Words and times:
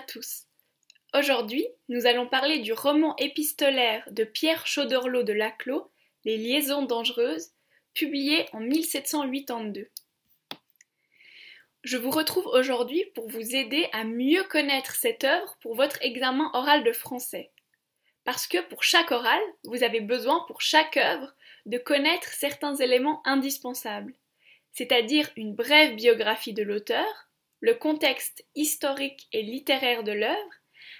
tous. 0.00 0.44
Aujourd'hui, 1.14 1.66
nous 1.88 2.06
allons 2.06 2.26
parler 2.26 2.60
du 2.60 2.72
roman 2.72 3.14
épistolaire 3.16 4.02
de 4.10 4.24
Pierre 4.24 4.66
Chauderlot 4.66 5.22
de 5.22 5.32
Laclos, 5.32 5.90
Les 6.24 6.38
liaisons 6.38 6.82
dangereuses, 6.82 7.50
publié 7.92 8.46
en 8.52 8.60
1782. 8.60 9.88
Je 11.84 11.96
vous 11.96 12.10
retrouve 12.10 12.46
aujourd'hui 12.46 13.04
pour 13.14 13.28
vous 13.28 13.54
aider 13.54 13.88
à 13.92 14.04
mieux 14.04 14.44
connaître 14.44 14.94
cette 14.94 15.24
œuvre 15.24 15.58
pour 15.60 15.74
votre 15.74 16.00
examen 16.00 16.50
oral 16.54 16.84
de 16.84 16.92
français. 16.92 17.50
Parce 18.24 18.46
que 18.46 18.62
pour 18.68 18.82
chaque 18.82 19.10
oral, 19.10 19.40
vous 19.64 19.82
avez 19.82 20.00
besoin 20.00 20.44
pour 20.46 20.60
chaque 20.60 20.96
œuvre 20.96 21.34
de 21.66 21.78
connaître 21.78 22.28
certains 22.28 22.76
éléments 22.76 23.20
indispensables, 23.26 24.14
c'est-à-dire 24.72 25.28
une 25.36 25.54
brève 25.54 25.96
biographie 25.96 26.54
de 26.54 26.62
l'auteur, 26.62 27.28
le 27.62 27.74
contexte 27.74 28.44
historique 28.56 29.28
et 29.32 29.40
littéraire 29.40 30.02
de 30.02 30.12
l'œuvre, 30.12 30.52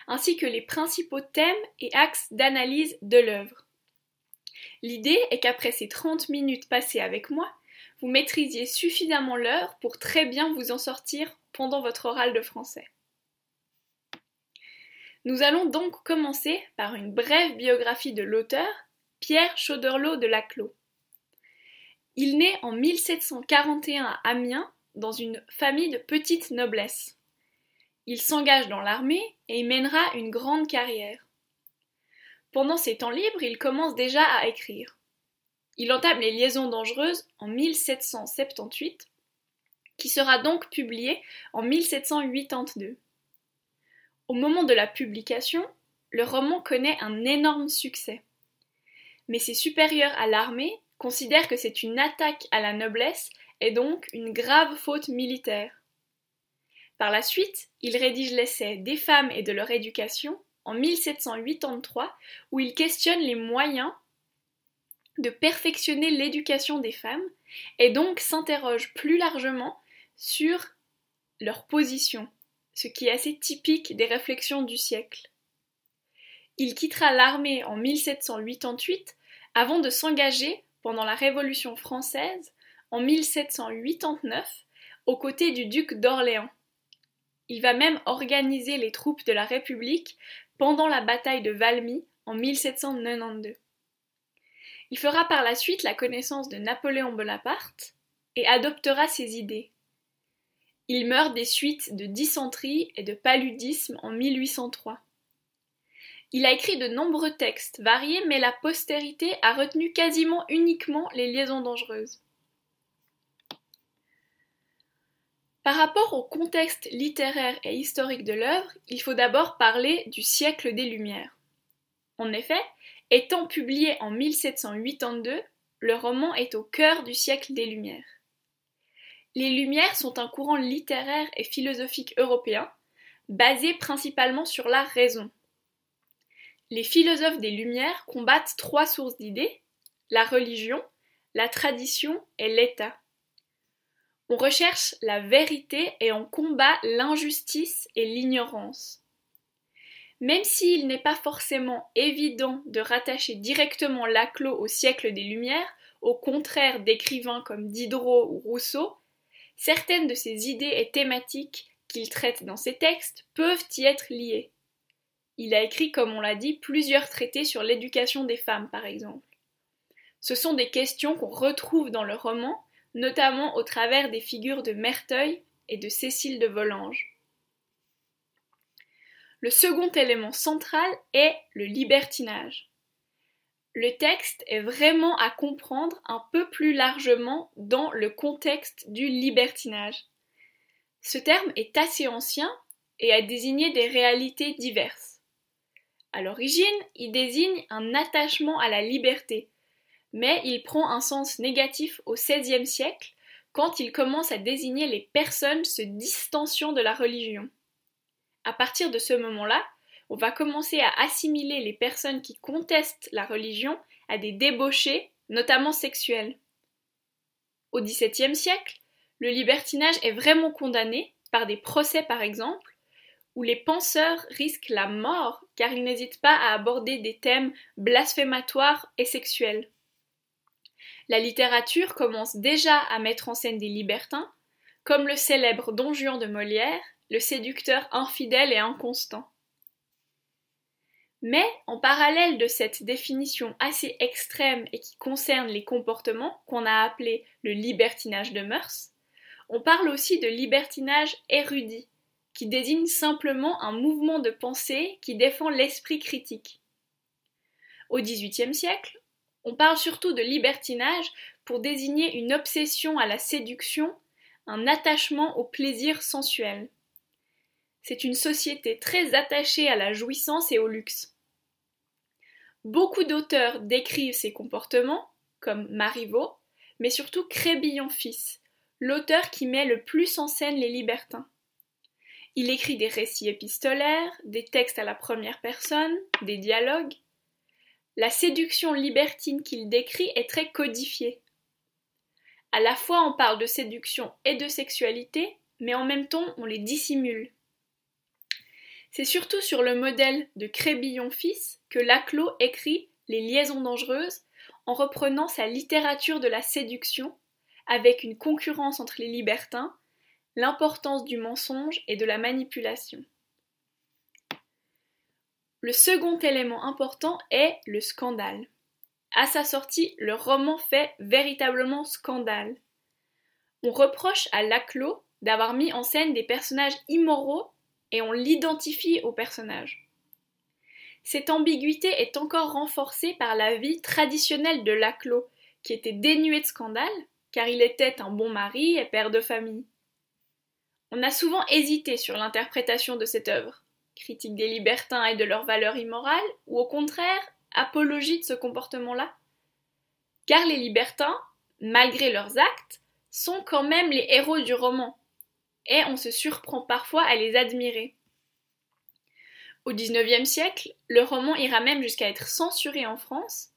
ainsi 0.07 0.37
que 0.37 0.47
les 0.47 0.63
principaux 0.63 1.21
thèmes 1.21 1.55
et 1.81 1.91
axes 1.93 2.29
d'analyse 2.31 2.97
de 3.03 3.19
l'œuvre. 3.19 3.67
L'idée 4.81 5.19
est 5.31 5.41
qu'après 5.41 5.73
ces 5.73 5.89
30 5.89 6.29
minutes 6.29 6.69
passées 6.69 7.01
avec 7.01 7.31
moi, 7.31 7.53
vous 8.01 8.07
maîtrisiez 8.07 8.67
suffisamment 8.67 9.37
l'heure 9.37 9.77
pour 9.81 9.99
très 9.99 10.25
bien 10.25 10.55
vous 10.55 10.71
en 10.71 10.79
sortir 10.79 11.29
pendant 11.53 11.83
votre 11.83 12.07
oral 12.07 12.33
de 12.33 12.43
français. 12.43 12.89
Nous 15.25 15.43
allons 15.43 15.67
donc 15.67 16.03
commencer 16.05 16.63
par 16.77 16.95
une 16.95 17.13
brève 17.13 17.57
biographie 17.57 18.13
de 18.13 18.23
l'auteur, 18.23 18.69
Pierre 19.19 19.57
Chauderlot 19.59 20.17
de 20.17 20.27
Laclos. 20.29 20.75
Il 22.15 22.39
naît 22.39 22.59
en 22.63 22.73
1741 22.73 24.05
à 24.05 24.21
Amiens 24.25 24.73
dans 24.95 25.13
une 25.13 25.43
famille 25.49 25.91
de 25.91 25.99
petite 25.99 26.51
noblesse. 26.51 27.17
Il 28.07 28.21
s'engage 28.21 28.69
dans 28.69 28.81
l'armée 28.81 29.23
et 29.49 29.61
y 29.61 29.65
mènera 29.65 30.15
une 30.15 30.31
grande 30.31 30.67
carrière. 30.67 31.25
Pendant 32.53 32.77
ses 32.77 32.99
temps 32.99 33.11
libres, 33.11 33.43
il 33.43 33.59
commence 33.59 33.95
déjà 33.95 34.23
à 34.23 34.47
écrire. 34.47 34.97
Il 35.79 35.93
entame 35.93 36.21
les 36.21 36.33
liaisons 36.33 36.69
dangereuses 36.69 37.27
en 37.39 37.49
1778, 37.49 39.07
qui 39.97 40.09
sera 40.09 40.39
donc 40.39 40.69
publié 40.71 41.23
en 41.53 41.63
1782. 41.63 42.99
Au 44.29 44.35
moment 44.35 44.65
de 44.65 44.75
la 44.75 44.87
publication, 44.87 45.65
le 46.11 46.25
roman 46.25 46.61
connaît 46.61 46.99
un 47.01 47.25
énorme 47.25 47.69
succès. 47.69 48.23
Mais 49.29 49.39
ses 49.39 49.55
supérieurs 49.55 50.13
à 50.19 50.27
l'armée 50.27 50.79
considèrent 50.99 51.49
que 51.49 51.57
c'est 51.57 51.83
une 51.83 51.99
attaque 51.99 52.47
à 52.51 52.61
la 52.61 52.75
noblesse 52.75 53.31
et 53.63 53.71
donc 53.71 54.09
une 54.13 54.33
grave 54.33 54.75
faute 54.75 55.07
militaire. 55.07 55.73
Par 56.99 57.13
la 57.13 57.23
suite, 57.23 57.69
il 57.81 57.97
rédige 57.97 58.33
l'essai 58.33 58.77
Des 58.77 58.97
femmes 58.97 59.31
et 59.31 59.45
de 59.45 59.53
leur 59.53 59.71
éducation 59.71 60.37
en 60.65 60.75
1783 60.75 62.13
où 62.51 62.59
il 62.59 62.75
questionne 62.75 63.21
les 63.21 63.37
moyens 63.37 63.93
de 65.19 65.31
perfectionner 65.31 66.11
l'éducation 66.11 66.81
des 66.81 66.91
femmes 66.91 67.23
et 67.79 67.91
donc 67.91 68.19
s'interroge 68.19 68.93
plus 68.95 69.17
largement 69.17 69.81
sur 70.17 70.67
leur 71.41 71.67
position, 71.67 72.29
ce 72.75 72.89
qui 72.89 73.07
est 73.07 73.13
assez 73.13 73.39
typique 73.39 73.97
des 73.97 74.07
réflexions 74.07 74.63
du 74.63 74.77
siècle. 74.77 75.31
Il 76.59 76.75
quittera 76.75 77.13
l'armée 77.13 77.63
en 77.63 77.77
1788 77.77 79.17
avant 79.55 79.79
de 79.79 79.91
s'engager 79.91 80.65
pendant 80.83 81.05
la 81.05 81.15
Révolution 81.15 81.77
française 81.77 82.53
en 82.93 83.01
1789 83.01 84.47
aux 85.07 85.17
côtés 85.17 85.51
du 85.51 85.67
duc 85.67 85.95
d'Orléans. 85.95 86.49
Il 87.49 87.61
va 87.63 87.73
même 87.73 87.99
organiser 88.07 88.77
les 88.77 88.93
troupes 88.93 89.25
de 89.25 89.33
la 89.33 89.45
République 89.45 90.17
pendant 90.59 90.87
la 90.87 91.01
bataille 91.01 91.43
de 91.43 91.51
Valmy 91.51 92.05
en 92.27 92.35
1792. 92.35 93.57
Il 94.91 94.99
fera 94.99 95.27
par 95.27 95.43
la 95.43 95.55
suite 95.55 95.83
la 95.83 95.95
connaissance 95.95 96.51
de 96.51 96.59
Napoléon 96.59 97.13
Bonaparte 97.13 97.95
et 98.37 98.47
adoptera 98.47 99.09
ses 99.09 99.37
idées. 99.37 99.71
Il 100.89 101.07
meurt 101.07 101.35
des 101.35 101.47
suites 101.47 101.97
de 101.97 102.05
dysenterie 102.05 102.93
et 102.97 103.03
de 103.03 103.15
paludisme 103.15 103.99
en 104.03 104.11
1803. 104.11 105.01
Il 106.33 106.45
a 106.45 106.53
écrit 106.53 106.77
de 106.77 106.89
nombreux 106.89 107.35
textes 107.37 107.81
variés, 107.81 108.23
mais 108.27 108.39
la 108.39 108.53
postérité 108.61 109.35
a 109.41 109.55
retenu 109.55 109.93
quasiment 109.93 110.45
uniquement 110.51 111.09
les 111.15 111.33
liaisons 111.33 111.63
dangereuses. 111.63 112.21
Par 115.63 115.77
rapport 115.77 116.13
au 116.15 116.25
contexte 116.25 116.89
littéraire 116.91 117.59
et 117.63 117.75
historique 117.75 118.25
de 118.25 118.33
l'œuvre, 118.33 118.71
il 118.89 119.01
faut 119.01 119.15
d'abord 119.15 119.57
parler 119.59 120.05
du 120.09 120.23
siècle 120.23 120.75
des 120.75 120.85
Lumières. 120.85 121.37
En 122.19 122.33
effet, 122.33 122.61
étant 123.11 123.47
publié 123.47 123.97
en 124.01 124.11
1782, 124.11 125.41
le 125.79 125.95
roman 125.95 126.35
est 126.35 126.55
au 126.55 126.65
cœur 126.65 127.05
du 127.05 127.15
siècle 127.15 127.55
des 127.55 127.67
Lumières. 127.67 128.05
Les 129.35 129.51
Lumières 129.51 129.97
sont 129.97 130.19
un 130.19 130.29
courant 130.29 130.57
littéraire 130.57 131.29
et 131.37 131.45
philosophique 131.45 132.15
européen, 132.19 132.71
basé 133.29 133.75
principalement 133.75 134.45
sur 134.45 134.69
la 134.69 134.83
raison. 134.83 135.31
Les 136.71 136.85
philosophes 136.85 137.39
des 137.39 137.51
Lumières 137.51 138.05
combattent 138.07 138.55
trois 138.57 138.87
sources 138.87 139.17
d'idées 139.17 139.63
la 140.13 140.25
religion, 140.27 140.83
la 141.35 141.49
tradition 141.49 142.23
et 142.39 142.55
l'État. 142.55 142.95
On 144.33 144.37
recherche 144.37 144.95
la 145.03 145.21
vérité 145.21 145.93
et 146.01 146.11
on 146.11 146.25
combat 146.25 146.79
l'injustice 146.85 147.87
et 147.97 148.07
l'ignorance. 148.07 149.03
Même 150.21 150.43
s'il 150.43 150.87
n'est 150.87 151.03
pas 151.03 151.17
forcément 151.17 151.91
évident 151.97 152.63
de 152.65 152.81
rattacher 152.81 153.35
directement 153.35 154.07
Laclos 154.07 154.59
au 154.59 154.67
siècle 154.69 155.13
des 155.13 155.25
Lumières, 155.25 155.69
au 156.01 156.15
contraire 156.15 156.81
d'écrivains 156.81 157.43
comme 157.45 157.69
Diderot 157.69 158.33
ou 158.33 158.39
Rousseau, 158.39 158.97
certaines 159.59 160.07
de 160.07 160.15
ces 160.15 160.49
idées 160.49 160.77
et 160.79 160.91
thématiques 160.91 161.67
qu'il 161.89 162.09
traite 162.09 162.45
dans 162.45 162.57
ses 162.57 162.79
textes 162.79 163.27
peuvent 163.35 163.67
y 163.77 163.85
être 163.85 164.07
liées. 164.09 164.51
Il 165.37 165.53
a 165.53 165.63
écrit, 165.63 165.93
comme 165.93 166.15
on 166.15 166.23
l'a 166.23 166.37
dit, 166.37 166.55
plusieurs 166.55 167.11
traités 167.11 167.45
sur 167.45 167.63
l'éducation 167.63 168.25
des 168.25 168.39
femmes, 168.39 168.71
par 168.71 168.87
exemple. 168.87 169.27
Ce 170.23 170.35
sont 170.35 170.55
des 170.55 170.71
questions 170.71 171.17
qu'on 171.17 171.29
retrouve 171.29 171.91
dans 171.91 172.05
le 172.05 172.15
roman, 172.15 172.65
notamment 172.95 173.57
au 173.57 173.63
travers 173.63 174.11
des 174.11 174.21
figures 174.21 174.63
de 174.63 174.73
Merteuil 174.73 175.43
et 175.69 175.79
de 175.79 175.89
Cécile 175.89 176.39
de 176.39 176.47
Volanges. 176.47 177.19
Le 179.41 179.51
second 179.51 179.91
élément 179.91 180.33
central 180.33 180.89
est 181.13 181.35
le 181.55 181.65
libertinage. 181.65 182.69
Le 183.75 183.97
texte 183.97 184.45
est 184.47 184.61
vraiment 184.61 185.17
à 185.17 185.31
comprendre 185.31 186.01
un 186.07 186.23
peu 186.33 186.49
plus 186.51 186.75
largement 186.75 187.51
dans 187.57 187.91
le 187.93 188.11
contexte 188.11 188.91
du 188.91 189.09
libertinage. 189.09 190.05
Ce 191.01 191.19
terme 191.19 191.53
est 191.57 191.77
assez 191.77 192.07
ancien 192.07 192.51
et 193.01 193.13
a 193.13 193.23
désigné 193.23 193.73
des 193.73 193.89
réalités 193.89 194.55
diverses. 194.55 195.21
À 196.13 196.21
l'origine, 196.21 196.67
il 196.95 197.11
désigne 197.11 197.65
un 197.71 197.95
attachement 197.95 198.61
à 198.61 198.69
la 198.69 198.83
liberté, 198.83 199.49
mais 200.13 200.41
il 200.45 200.63
prend 200.63 200.91
un 200.91 201.01
sens 201.01 201.39
négatif 201.39 202.01
au 202.07 202.15
XVIe 202.15 202.67
siècle 202.67 203.13
quand 203.53 203.81
il 203.81 203.93
commence 203.93 204.33
à 204.33 204.39
désigner 204.39 204.87
les 204.87 205.11
personnes 205.13 205.65
se 205.65 205.83
distanciant 205.83 206.73
de 206.73 206.81
la 206.81 206.95
religion. 206.95 207.49
À 208.45 208.53
partir 208.53 208.91
de 208.91 208.99
ce 208.99 209.13
moment-là, 209.15 209.63
on 210.09 210.17
va 210.17 210.31
commencer 210.31 210.81
à 210.81 210.93
assimiler 211.03 211.61
les 211.61 211.73
personnes 211.73 212.23
qui 212.23 212.39
contestent 212.39 213.09
la 213.13 213.25
religion 213.25 213.79
à 214.09 214.19
des 214.19 214.33
débauchés, 214.33 215.11
notamment 215.29 215.73
sexuels. 215.73 216.37
Au 217.73 217.81
XVIIe 217.81 218.37
siècle, 218.37 218.81
le 219.19 219.31
libertinage 219.31 219.99
est 220.03 220.13
vraiment 220.13 220.51
condamné, 220.51 221.15
par 221.31 221.47
des 221.47 221.57
procès 221.57 222.03
par 222.03 222.21
exemple, 222.21 222.77
où 223.35 223.43
les 223.43 223.57
penseurs 223.57 224.27
risquent 224.31 224.69
la 224.69 224.89
mort 224.89 225.45
car 225.57 225.73
ils 225.73 225.85
n'hésitent 225.85 226.21
pas 226.21 226.37
à 226.37 226.53
aborder 226.53 226.99
des 226.99 227.19
thèmes 227.19 227.55
blasphématoires 227.79 228.93
et 228.99 229.07
sexuels 229.07 229.71
la 231.09 231.19
littérature 231.19 231.95
commence 231.95 232.37
déjà 232.37 232.79
à 232.79 232.99
mettre 232.99 233.29
en 233.29 233.35
scène 233.35 233.59
des 233.59 233.69
libertins, 233.69 234.33
comme 234.85 235.07
le 235.07 235.17
célèbre 235.17 235.73
Don 235.73 235.93
Juan 235.93 236.19
de 236.19 236.27
Molière, 236.27 236.81
le 237.11 237.21
séducteur 237.21 237.87
infidèle 237.93 238.53
et 238.53 238.59
inconstant. 238.59 239.29
Mais, 241.21 241.47
en 241.69 241.79
parallèle 241.79 242.37
de 242.37 242.49
cette 242.49 242.83
définition 242.83 243.55
assez 243.61 243.97
extrême 244.01 244.65
et 244.73 244.81
qui 244.81 244.97
concerne 244.97 245.47
les 245.47 245.63
comportements 245.63 246.43
qu'on 246.47 246.67
a 246.67 246.83
appelé 246.83 247.25
le 247.43 247.53
libertinage 247.53 248.33
de 248.33 248.41
mœurs, 248.41 248.91
on 249.49 249.61
parle 249.61 249.89
aussi 249.89 250.19
de 250.19 250.27
libertinage 250.27 251.17
érudit, 251.29 251.89
qui 252.35 252.47
désigne 252.47 252.87
simplement 252.87 253.61
un 253.63 253.73
mouvement 253.73 254.19
de 254.19 254.31
pensée 254.31 254.99
qui 255.03 255.15
défend 255.17 255.51
l'esprit 255.51 255.99
critique. 255.99 256.61
Au 257.91 257.99
XVIIIe 257.99 258.55
siècle, 258.55 259.02
on 259.45 259.55
parle 259.55 259.77
surtout 259.77 260.13
de 260.13 260.23
libertinage 260.23 261.13
pour 261.45 261.61
désigner 261.61 262.17
une 262.17 262.33
obsession 262.33 262.99
à 262.99 263.07
la 263.07 263.19
séduction, 263.19 263.95
un 264.47 264.67
attachement 264.67 265.37
au 265.39 265.45
plaisir 265.45 266.03
sensuel. 266.03 266.69
C'est 267.83 268.05
une 268.05 268.15
société 268.15 268.79
très 268.79 269.15
attachée 269.15 269.69
à 269.69 269.77
la 269.77 269.93
jouissance 269.93 270.53
et 270.53 270.59
au 270.59 270.69
luxe. 270.69 271.17
Beaucoup 272.65 273.03
d'auteurs 273.03 273.61
décrivent 273.61 274.15
ces 274.15 274.33
comportements, 274.33 275.11
comme 275.41 275.67
Marivaux, 275.69 276.33
mais 276.79 276.91
surtout 276.91 277.27
Crébillon 277.27 277.89
fils, 277.89 278.41
l'auteur 278.79 279.31
qui 279.31 279.47
met 279.47 279.65
le 279.65 279.83
plus 279.83 280.19
en 280.19 280.29
scène 280.29 280.57
les 280.57 280.69
libertins. 280.69 281.27
Il 282.35 282.51
écrit 282.51 282.77
des 282.77 282.89
récits 282.89 283.29
épistolaires, 283.29 284.13
des 284.25 284.45
textes 284.45 284.79
à 284.79 284.85
la 284.85 284.95
première 284.95 285.41
personne, 285.41 285.95
des 286.23 286.39
dialogues. 286.39 286.95
La 287.97 288.11
séduction 288.11 288.73
libertine 288.73 289.43
qu'il 289.43 289.69
décrit 289.69 290.11
est 290.15 290.29
très 290.29 290.51
codifiée. 290.51 291.21
À 292.51 292.61
la 292.61 292.75
fois 292.75 293.07
on 293.07 293.13
parle 293.13 293.39
de 293.39 293.47
séduction 293.47 294.13
et 294.25 294.37
de 294.37 294.49
sexualité, 294.49 295.37
mais 295.61 295.75
en 295.75 295.85
même 295.85 296.09
temps 296.09 296.35
on 296.39 296.45
les 296.45 296.59
dissimule. 296.59 297.33
C'est 298.91 299.05
surtout 299.05 299.41
sur 299.41 299.63
le 299.63 299.75
modèle 299.75 300.29
de 300.37 300.47
Crébillon 300.47 301.11
fils 301.11 301.61
que 301.71 301.79
Laclos 301.79 302.31
écrit 302.41 302.91
Les 303.09 303.21
liaisons 303.21 303.61
dangereuses 303.61 304.23
en 304.67 304.75
reprenant 304.75 305.29
sa 305.29 305.47
littérature 305.47 306.21
de 306.21 306.29
la 306.29 306.43
séduction 306.43 307.17
avec 307.67 308.03
une 308.03 308.19
concurrence 308.19 308.81
entre 308.81 308.97
les 308.99 309.09
libertins 309.09 309.75
l'importance 310.37 311.05
du 311.05 311.19
mensonge 311.19 311.83
et 311.89 311.97
de 311.97 312.05
la 312.05 312.19
manipulation. 312.19 313.05
Le 315.63 315.73
second 315.73 316.19
élément 316.19 316.65
important 316.65 317.19
est 317.31 317.61
le 317.67 317.81
scandale. 317.81 318.49
À 319.15 319.27
sa 319.27 319.45
sortie, 319.45 319.95
le 319.97 320.15
roman 320.15 320.59
fait 320.59 320.91
véritablement 320.99 321.85
scandale. 321.85 322.57
On 323.63 323.71
reproche 323.71 324.29
à 324.33 324.43
Laclos 324.43 325.05
d'avoir 325.23 325.55
mis 325.55 325.73
en 325.73 325.85
scène 325.85 326.15
des 326.15 326.25
personnages 326.25 326.77
immoraux 326.89 327.53
et 327.93 328.03
on 328.03 328.11
l'identifie 328.11 329.01
aux 329.05 329.13
personnages. 329.13 329.87
Cette 331.05 331.31
ambiguïté 331.31 331.89
est 331.89 332.17
encore 332.17 332.55
renforcée 332.55 333.15
par 333.15 333.37
la 333.37 333.55
vie 333.57 333.81
traditionnelle 333.81 334.65
de 334.65 334.73
Laclos, 334.73 335.29
qui 335.63 335.75
était 335.75 335.93
dénuée 335.93 336.41
de 336.41 336.47
scandale, 336.47 336.89
car 337.31 337.47
il 337.47 337.63
était 337.63 338.03
un 338.03 338.11
bon 338.11 338.31
mari 338.31 338.79
et 338.79 338.85
père 338.85 339.13
de 339.13 339.21
famille. 339.21 339.65
On 340.91 341.05
a 341.05 341.13
souvent 341.13 341.47
hésité 341.47 341.97
sur 341.97 342.17
l'interprétation 342.17 342.97
de 342.97 343.05
cette 343.05 343.29
œuvre, 343.29 343.62
critique 344.03 344.35
des 344.35 344.49
libertins 344.49 345.05
et 345.05 345.17
de 345.17 345.25
leurs 345.25 345.45
valeurs 345.45 345.77
immorales, 345.77 346.21
ou 346.47 346.59
au 346.59 346.67
contraire, 346.67 347.23
apologie 347.55 348.19
de 348.19 348.25
ce 348.25 348.35
comportement-là? 348.35 349.15
Car 350.27 350.45
les 350.47 350.57
libertins, 350.57 351.17
malgré 351.61 352.13
leurs 352.13 352.37
actes, 352.39 352.81
sont 353.11 353.43
quand 353.45 353.63
même 353.63 353.91
les 353.91 354.07
héros 354.09 354.41
du 354.41 354.55
roman, 354.55 354.97
et 355.67 355.85
on 355.87 355.97
se 355.97 356.11
surprend 356.11 356.63
parfois 356.63 357.05
à 357.05 357.15
les 357.15 357.37
admirer. 357.37 357.95
Au 359.65 359.73
XIXe 359.73 360.29
siècle, 360.29 360.75
le 360.89 361.03
roman 361.03 361.37
ira 361.37 361.61
même 361.61 361.83
jusqu'à 361.83 362.09
être 362.09 362.27
censuré 362.27 362.85
en 362.85 362.97
France. 362.97 363.51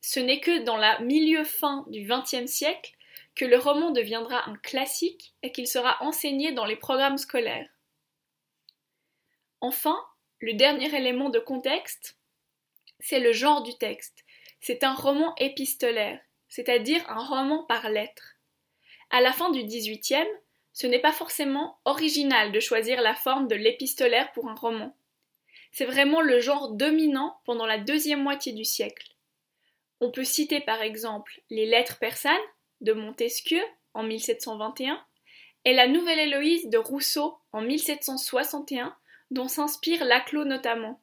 Ce 0.00 0.18
n'est 0.18 0.40
que 0.40 0.64
dans 0.64 0.76
la 0.76 0.98
milieu 1.00 1.44
fin 1.44 1.84
du 1.88 2.04
XXe 2.04 2.50
siècle 2.50 2.94
que 3.36 3.44
le 3.44 3.58
roman 3.58 3.90
deviendra 3.90 4.48
un 4.48 4.56
classique 4.56 5.32
et 5.42 5.52
qu'il 5.52 5.68
sera 5.68 5.96
enseigné 6.02 6.52
dans 6.52 6.64
les 6.64 6.76
programmes 6.76 7.18
scolaires. 7.18 7.68
Enfin, 9.64 9.98
le 10.40 10.52
dernier 10.52 10.94
élément 10.94 11.30
de 11.30 11.38
contexte, 11.38 12.18
c'est 13.00 13.18
le 13.18 13.32
genre 13.32 13.62
du 13.62 13.72
texte. 13.78 14.26
C'est 14.60 14.84
un 14.84 14.92
roman 14.92 15.34
épistolaire, 15.36 16.20
c'est-à-dire 16.50 17.02
un 17.08 17.24
roman 17.24 17.64
par 17.64 17.88
lettres. 17.88 18.34
À 19.08 19.22
la 19.22 19.32
fin 19.32 19.48
du 19.48 19.64
XVIIIe, 19.64 20.28
ce 20.74 20.86
n'est 20.86 20.98
pas 20.98 21.12
forcément 21.12 21.78
original 21.86 22.52
de 22.52 22.60
choisir 22.60 23.00
la 23.00 23.14
forme 23.14 23.48
de 23.48 23.54
l'épistolaire 23.54 24.30
pour 24.32 24.50
un 24.50 24.54
roman. 24.54 24.94
C'est 25.72 25.86
vraiment 25.86 26.20
le 26.20 26.40
genre 26.40 26.72
dominant 26.72 27.40
pendant 27.46 27.64
la 27.64 27.78
deuxième 27.78 28.22
moitié 28.22 28.52
du 28.52 28.66
siècle. 28.66 29.14
On 30.02 30.10
peut 30.10 30.24
citer 30.24 30.60
par 30.60 30.82
exemple 30.82 31.40
les 31.48 31.64
lettres 31.64 31.98
persanes, 31.98 32.36
de 32.82 32.92
Montesquieu 32.92 33.62
en 33.94 34.02
1721 34.02 35.02
et 35.64 35.72
La 35.72 35.88
Nouvelle 35.88 36.18
Héloïse 36.18 36.68
de 36.68 36.76
Rousseau 36.76 37.38
en 37.52 37.62
1761, 37.62 38.94
dont 39.30 39.48
s'inspire 39.48 40.04
Laclos 40.04 40.44
notamment. 40.44 41.00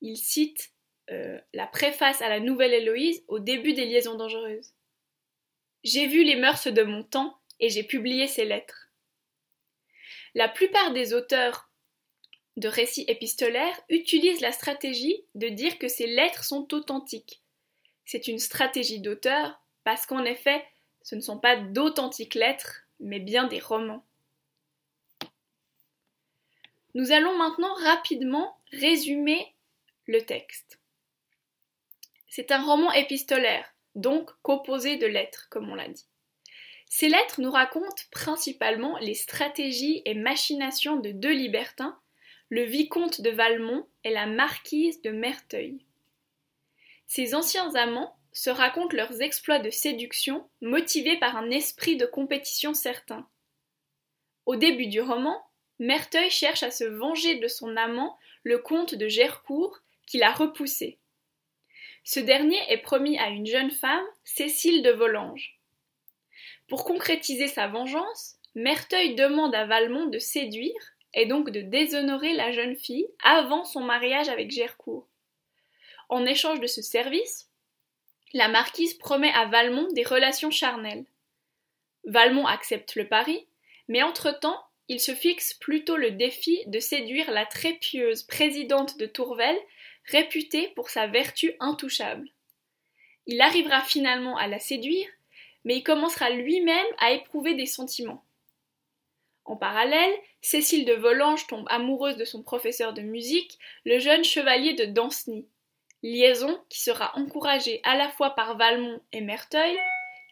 Il 0.00 0.16
cite 0.16 0.72
euh, 1.10 1.38
la 1.52 1.66
préface 1.66 2.22
à 2.22 2.28
la 2.28 2.40
Nouvelle 2.40 2.72
Héloïse 2.72 3.24
au 3.28 3.38
début 3.38 3.72
des 3.72 3.86
Liaisons 3.86 4.16
dangereuses. 4.16 4.72
J'ai 5.82 6.06
vu 6.06 6.24
les 6.24 6.36
mœurs 6.36 6.66
de 6.66 6.82
mon 6.82 7.02
temps 7.02 7.38
et 7.60 7.68
j'ai 7.68 7.82
publié 7.82 8.26
ces 8.26 8.44
lettres. 8.44 8.88
La 10.34 10.48
plupart 10.48 10.92
des 10.92 11.14
auteurs 11.14 11.70
de 12.56 12.68
récits 12.68 13.04
épistolaires 13.08 13.80
utilisent 13.88 14.40
la 14.40 14.52
stratégie 14.52 15.24
de 15.34 15.48
dire 15.48 15.78
que 15.78 15.88
ces 15.88 16.06
lettres 16.06 16.44
sont 16.44 16.72
authentiques. 16.72 17.42
C'est 18.04 18.28
une 18.28 18.38
stratégie 18.38 19.00
d'auteur 19.00 19.60
parce 19.82 20.06
qu'en 20.06 20.24
effet, 20.24 20.64
ce 21.02 21.14
ne 21.14 21.20
sont 21.20 21.38
pas 21.38 21.56
d'authentiques 21.56 22.34
lettres, 22.34 22.82
mais 23.00 23.20
bien 23.20 23.46
des 23.46 23.60
romans. 23.60 24.04
Nous 26.94 27.10
allons 27.10 27.36
maintenant 27.36 27.74
rapidement 27.74 28.56
résumer 28.72 29.52
le 30.06 30.22
texte. 30.22 30.78
C'est 32.28 32.52
un 32.52 32.62
roman 32.62 32.92
épistolaire, 32.92 33.74
donc 33.94 34.30
composé 34.42 34.96
de 34.96 35.06
lettres, 35.06 35.48
comme 35.50 35.68
on 35.70 35.74
l'a 35.74 35.88
dit. 35.88 36.06
Ces 36.86 37.08
lettres 37.08 37.40
nous 37.40 37.50
racontent 37.50 38.02
principalement 38.12 38.96
les 38.98 39.14
stratégies 39.14 40.02
et 40.04 40.14
machinations 40.14 40.96
de 40.96 41.10
deux 41.10 41.32
libertins, 41.32 41.98
le 42.50 42.62
vicomte 42.62 43.20
de 43.20 43.30
Valmont 43.30 43.88
et 44.04 44.10
la 44.10 44.26
marquise 44.26 45.02
de 45.02 45.10
Merteuil. 45.10 45.84
Ces 47.08 47.34
anciens 47.34 47.74
amants 47.74 48.16
se 48.32 48.50
racontent 48.50 48.96
leurs 48.96 49.20
exploits 49.22 49.58
de 49.58 49.70
séduction 49.70 50.48
motivés 50.60 51.18
par 51.18 51.36
un 51.36 51.50
esprit 51.50 51.96
de 51.96 52.06
compétition 52.06 52.74
certain. 52.74 53.28
Au 54.46 54.56
début 54.56 54.86
du 54.86 55.00
roman, 55.00 55.40
Merteuil 55.78 56.30
cherche 56.30 56.62
à 56.62 56.70
se 56.70 56.84
venger 56.84 57.36
de 57.36 57.48
son 57.48 57.76
amant, 57.76 58.18
le 58.42 58.58
comte 58.58 58.94
de 58.94 59.08
Gercourt, 59.08 59.80
qui 60.06 60.18
l'a 60.18 60.32
repoussé. 60.32 60.98
Ce 62.04 62.20
dernier 62.20 62.58
est 62.68 62.82
promis 62.82 63.18
à 63.18 63.28
une 63.28 63.46
jeune 63.46 63.70
femme, 63.70 64.04
Cécile 64.24 64.82
de 64.82 64.90
Volanges. 64.90 65.58
Pour 66.68 66.84
concrétiser 66.84 67.48
sa 67.48 67.66
vengeance, 67.66 68.36
Merteuil 68.54 69.14
demande 69.14 69.54
à 69.54 69.66
Valmont 69.66 70.06
de 70.06 70.18
séduire 70.18 70.72
et 71.14 71.26
donc 71.26 71.50
de 71.50 71.60
déshonorer 71.60 72.34
la 72.34 72.52
jeune 72.52 72.76
fille 72.76 73.06
avant 73.22 73.64
son 73.64 73.80
mariage 73.80 74.28
avec 74.28 74.50
Gercourt. 74.50 75.08
En 76.08 76.26
échange 76.26 76.60
de 76.60 76.66
ce 76.66 76.82
service, 76.82 77.48
la 78.32 78.48
marquise 78.48 78.94
promet 78.94 79.32
à 79.32 79.46
Valmont 79.46 79.88
des 79.92 80.02
relations 80.02 80.50
charnelles. 80.50 81.06
Valmont 82.04 82.46
accepte 82.46 82.96
le 82.96 83.08
pari, 83.08 83.46
mais 83.88 84.02
entre-temps, 84.02 84.62
il 84.88 85.00
se 85.00 85.14
fixe 85.14 85.54
plutôt 85.54 85.96
le 85.96 86.10
défi 86.10 86.62
de 86.66 86.78
séduire 86.78 87.30
la 87.30 87.46
très 87.46 87.74
pieuse 87.74 88.22
présidente 88.22 88.98
de 88.98 89.06
Tourvel, 89.06 89.56
réputée 90.06 90.68
pour 90.76 90.90
sa 90.90 91.06
vertu 91.06 91.54
intouchable. 91.60 92.28
Il 93.26 93.40
arrivera 93.40 93.80
finalement 93.80 94.36
à 94.36 94.46
la 94.46 94.58
séduire, 94.58 95.08
mais 95.64 95.76
il 95.76 95.82
commencera 95.82 96.30
lui-même 96.30 96.86
à 96.98 97.12
éprouver 97.12 97.54
des 97.54 97.66
sentiments. 97.66 98.24
En 99.46 99.56
parallèle, 99.56 100.14
Cécile 100.42 100.84
de 100.84 100.92
Volanges 100.92 101.46
tombe 101.46 101.66
amoureuse 101.70 102.16
de 102.16 102.24
son 102.24 102.42
professeur 102.42 102.92
de 102.92 103.02
musique, 103.02 103.58
le 103.84 103.98
jeune 103.98 104.24
chevalier 104.24 104.74
de 104.74 104.84
Danceny 104.84 105.46
liaison 106.04 106.60
qui 106.68 106.80
sera 106.82 107.16
encouragée 107.16 107.80
à 107.82 107.96
la 107.96 108.08
fois 108.10 108.34
par 108.34 108.56
Valmont 108.56 109.00
et 109.12 109.22
Merteuil, 109.22 109.76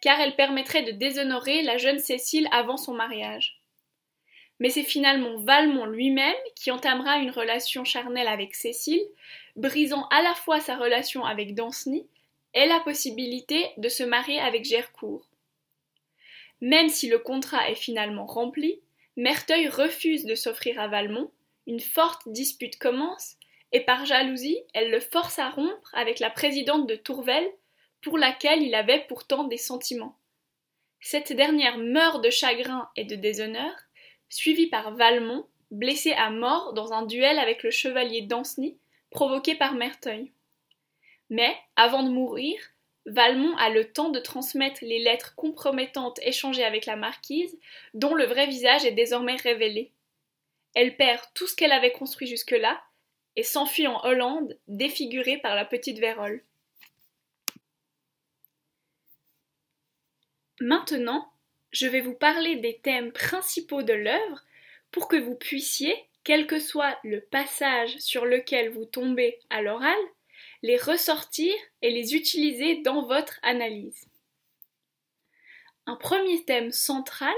car 0.02 0.20
elle 0.20 0.36
permettrait 0.36 0.82
de 0.82 0.92
déshonorer 0.92 1.62
la 1.62 1.78
jeune 1.78 1.98
Cécile 1.98 2.48
avant 2.52 2.76
son 2.76 2.92
mariage. 2.92 3.61
Mais 4.62 4.70
c'est 4.70 4.84
finalement 4.84 5.38
Valmont 5.38 5.86
lui-même 5.86 6.36
qui 6.54 6.70
entamera 6.70 7.16
une 7.16 7.32
relation 7.32 7.84
charnelle 7.84 8.28
avec 8.28 8.54
Cécile, 8.54 9.04
brisant 9.56 10.06
à 10.10 10.22
la 10.22 10.36
fois 10.36 10.60
sa 10.60 10.76
relation 10.76 11.24
avec 11.24 11.56
Danceny 11.56 12.06
et 12.54 12.66
la 12.66 12.78
possibilité 12.78 13.70
de 13.78 13.88
se 13.88 14.04
marier 14.04 14.38
avec 14.38 14.64
Gercourt. 14.64 15.26
Même 16.60 16.90
si 16.90 17.08
le 17.08 17.18
contrat 17.18 17.68
est 17.70 17.74
finalement 17.74 18.24
rempli, 18.24 18.78
Merteuil 19.16 19.66
refuse 19.66 20.26
de 20.26 20.36
s'offrir 20.36 20.78
à 20.80 20.86
Valmont, 20.86 21.32
une 21.66 21.80
forte 21.80 22.28
dispute 22.28 22.78
commence 22.78 23.34
et 23.72 23.80
par 23.80 24.06
jalousie, 24.06 24.60
elle 24.74 24.92
le 24.92 25.00
force 25.00 25.40
à 25.40 25.50
rompre 25.50 25.90
avec 25.92 26.20
la 26.20 26.30
présidente 26.30 26.86
de 26.86 26.94
Tourvel, 26.94 27.50
pour 28.00 28.16
laquelle 28.16 28.62
il 28.62 28.76
avait 28.76 29.06
pourtant 29.08 29.42
des 29.42 29.58
sentiments. 29.58 30.16
Cette 31.00 31.32
dernière 31.32 31.78
meurt 31.78 32.22
de 32.22 32.30
chagrin 32.30 32.88
et 32.94 33.04
de 33.04 33.16
déshonneur, 33.16 33.74
suivie 34.32 34.66
par 34.66 34.94
Valmont, 34.94 35.46
blessé 35.70 36.12
à 36.12 36.30
mort 36.30 36.72
dans 36.72 36.92
un 36.92 37.04
duel 37.04 37.38
avec 37.38 37.62
le 37.62 37.70
chevalier 37.70 38.22
Danceny, 38.22 38.78
provoqué 39.10 39.54
par 39.54 39.74
Merteuil. 39.74 40.32
Mais, 41.28 41.54
avant 41.76 42.02
de 42.02 42.10
mourir, 42.10 42.58
Valmont 43.04 43.54
a 43.56 43.68
le 43.68 43.92
temps 43.92 44.08
de 44.08 44.20
transmettre 44.20 44.80
les 44.82 45.00
lettres 45.00 45.34
compromettantes 45.34 46.18
échangées 46.22 46.64
avec 46.64 46.86
la 46.86 46.96
marquise, 46.96 47.58
dont 47.94 48.14
le 48.14 48.24
vrai 48.24 48.46
visage 48.46 48.84
est 48.84 48.92
désormais 48.92 49.36
révélé. 49.36 49.92
elle 50.74 50.96
perd 50.96 51.20
tout 51.34 51.46
ce 51.46 51.54
qu'elle 51.54 51.72
avait 51.72 51.92
construit 51.92 52.26
jusque-là 52.26 52.82
et 53.36 53.42
s'enfuit 53.42 53.86
en 53.86 54.02
Hollande, 54.04 54.58
défigurée 54.66 55.36
par 55.36 55.54
la 55.54 55.66
petite 55.66 55.98
vérole. 55.98 56.42
Maintenant, 60.60 61.31
je 61.72 61.86
vais 61.86 62.00
vous 62.00 62.14
parler 62.14 62.56
des 62.56 62.78
thèmes 62.78 63.12
principaux 63.12 63.82
de 63.82 63.94
l'œuvre 63.94 64.44
pour 64.90 65.08
que 65.08 65.16
vous 65.16 65.34
puissiez, 65.34 65.96
quel 66.22 66.46
que 66.46 66.60
soit 66.60 66.98
le 67.02 67.20
passage 67.20 67.96
sur 67.98 68.26
lequel 68.26 68.70
vous 68.70 68.84
tombez 68.84 69.40
à 69.50 69.62
l'oral, 69.62 69.98
les 70.62 70.76
ressortir 70.76 71.52
et 71.80 71.90
les 71.90 72.14
utiliser 72.14 72.82
dans 72.82 73.06
votre 73.06 73.40
analyse. 73.42 74.06
Un 75.86 75.96
premier 75.96 76.44
thème 76.44 76.70
central 76.70 77.34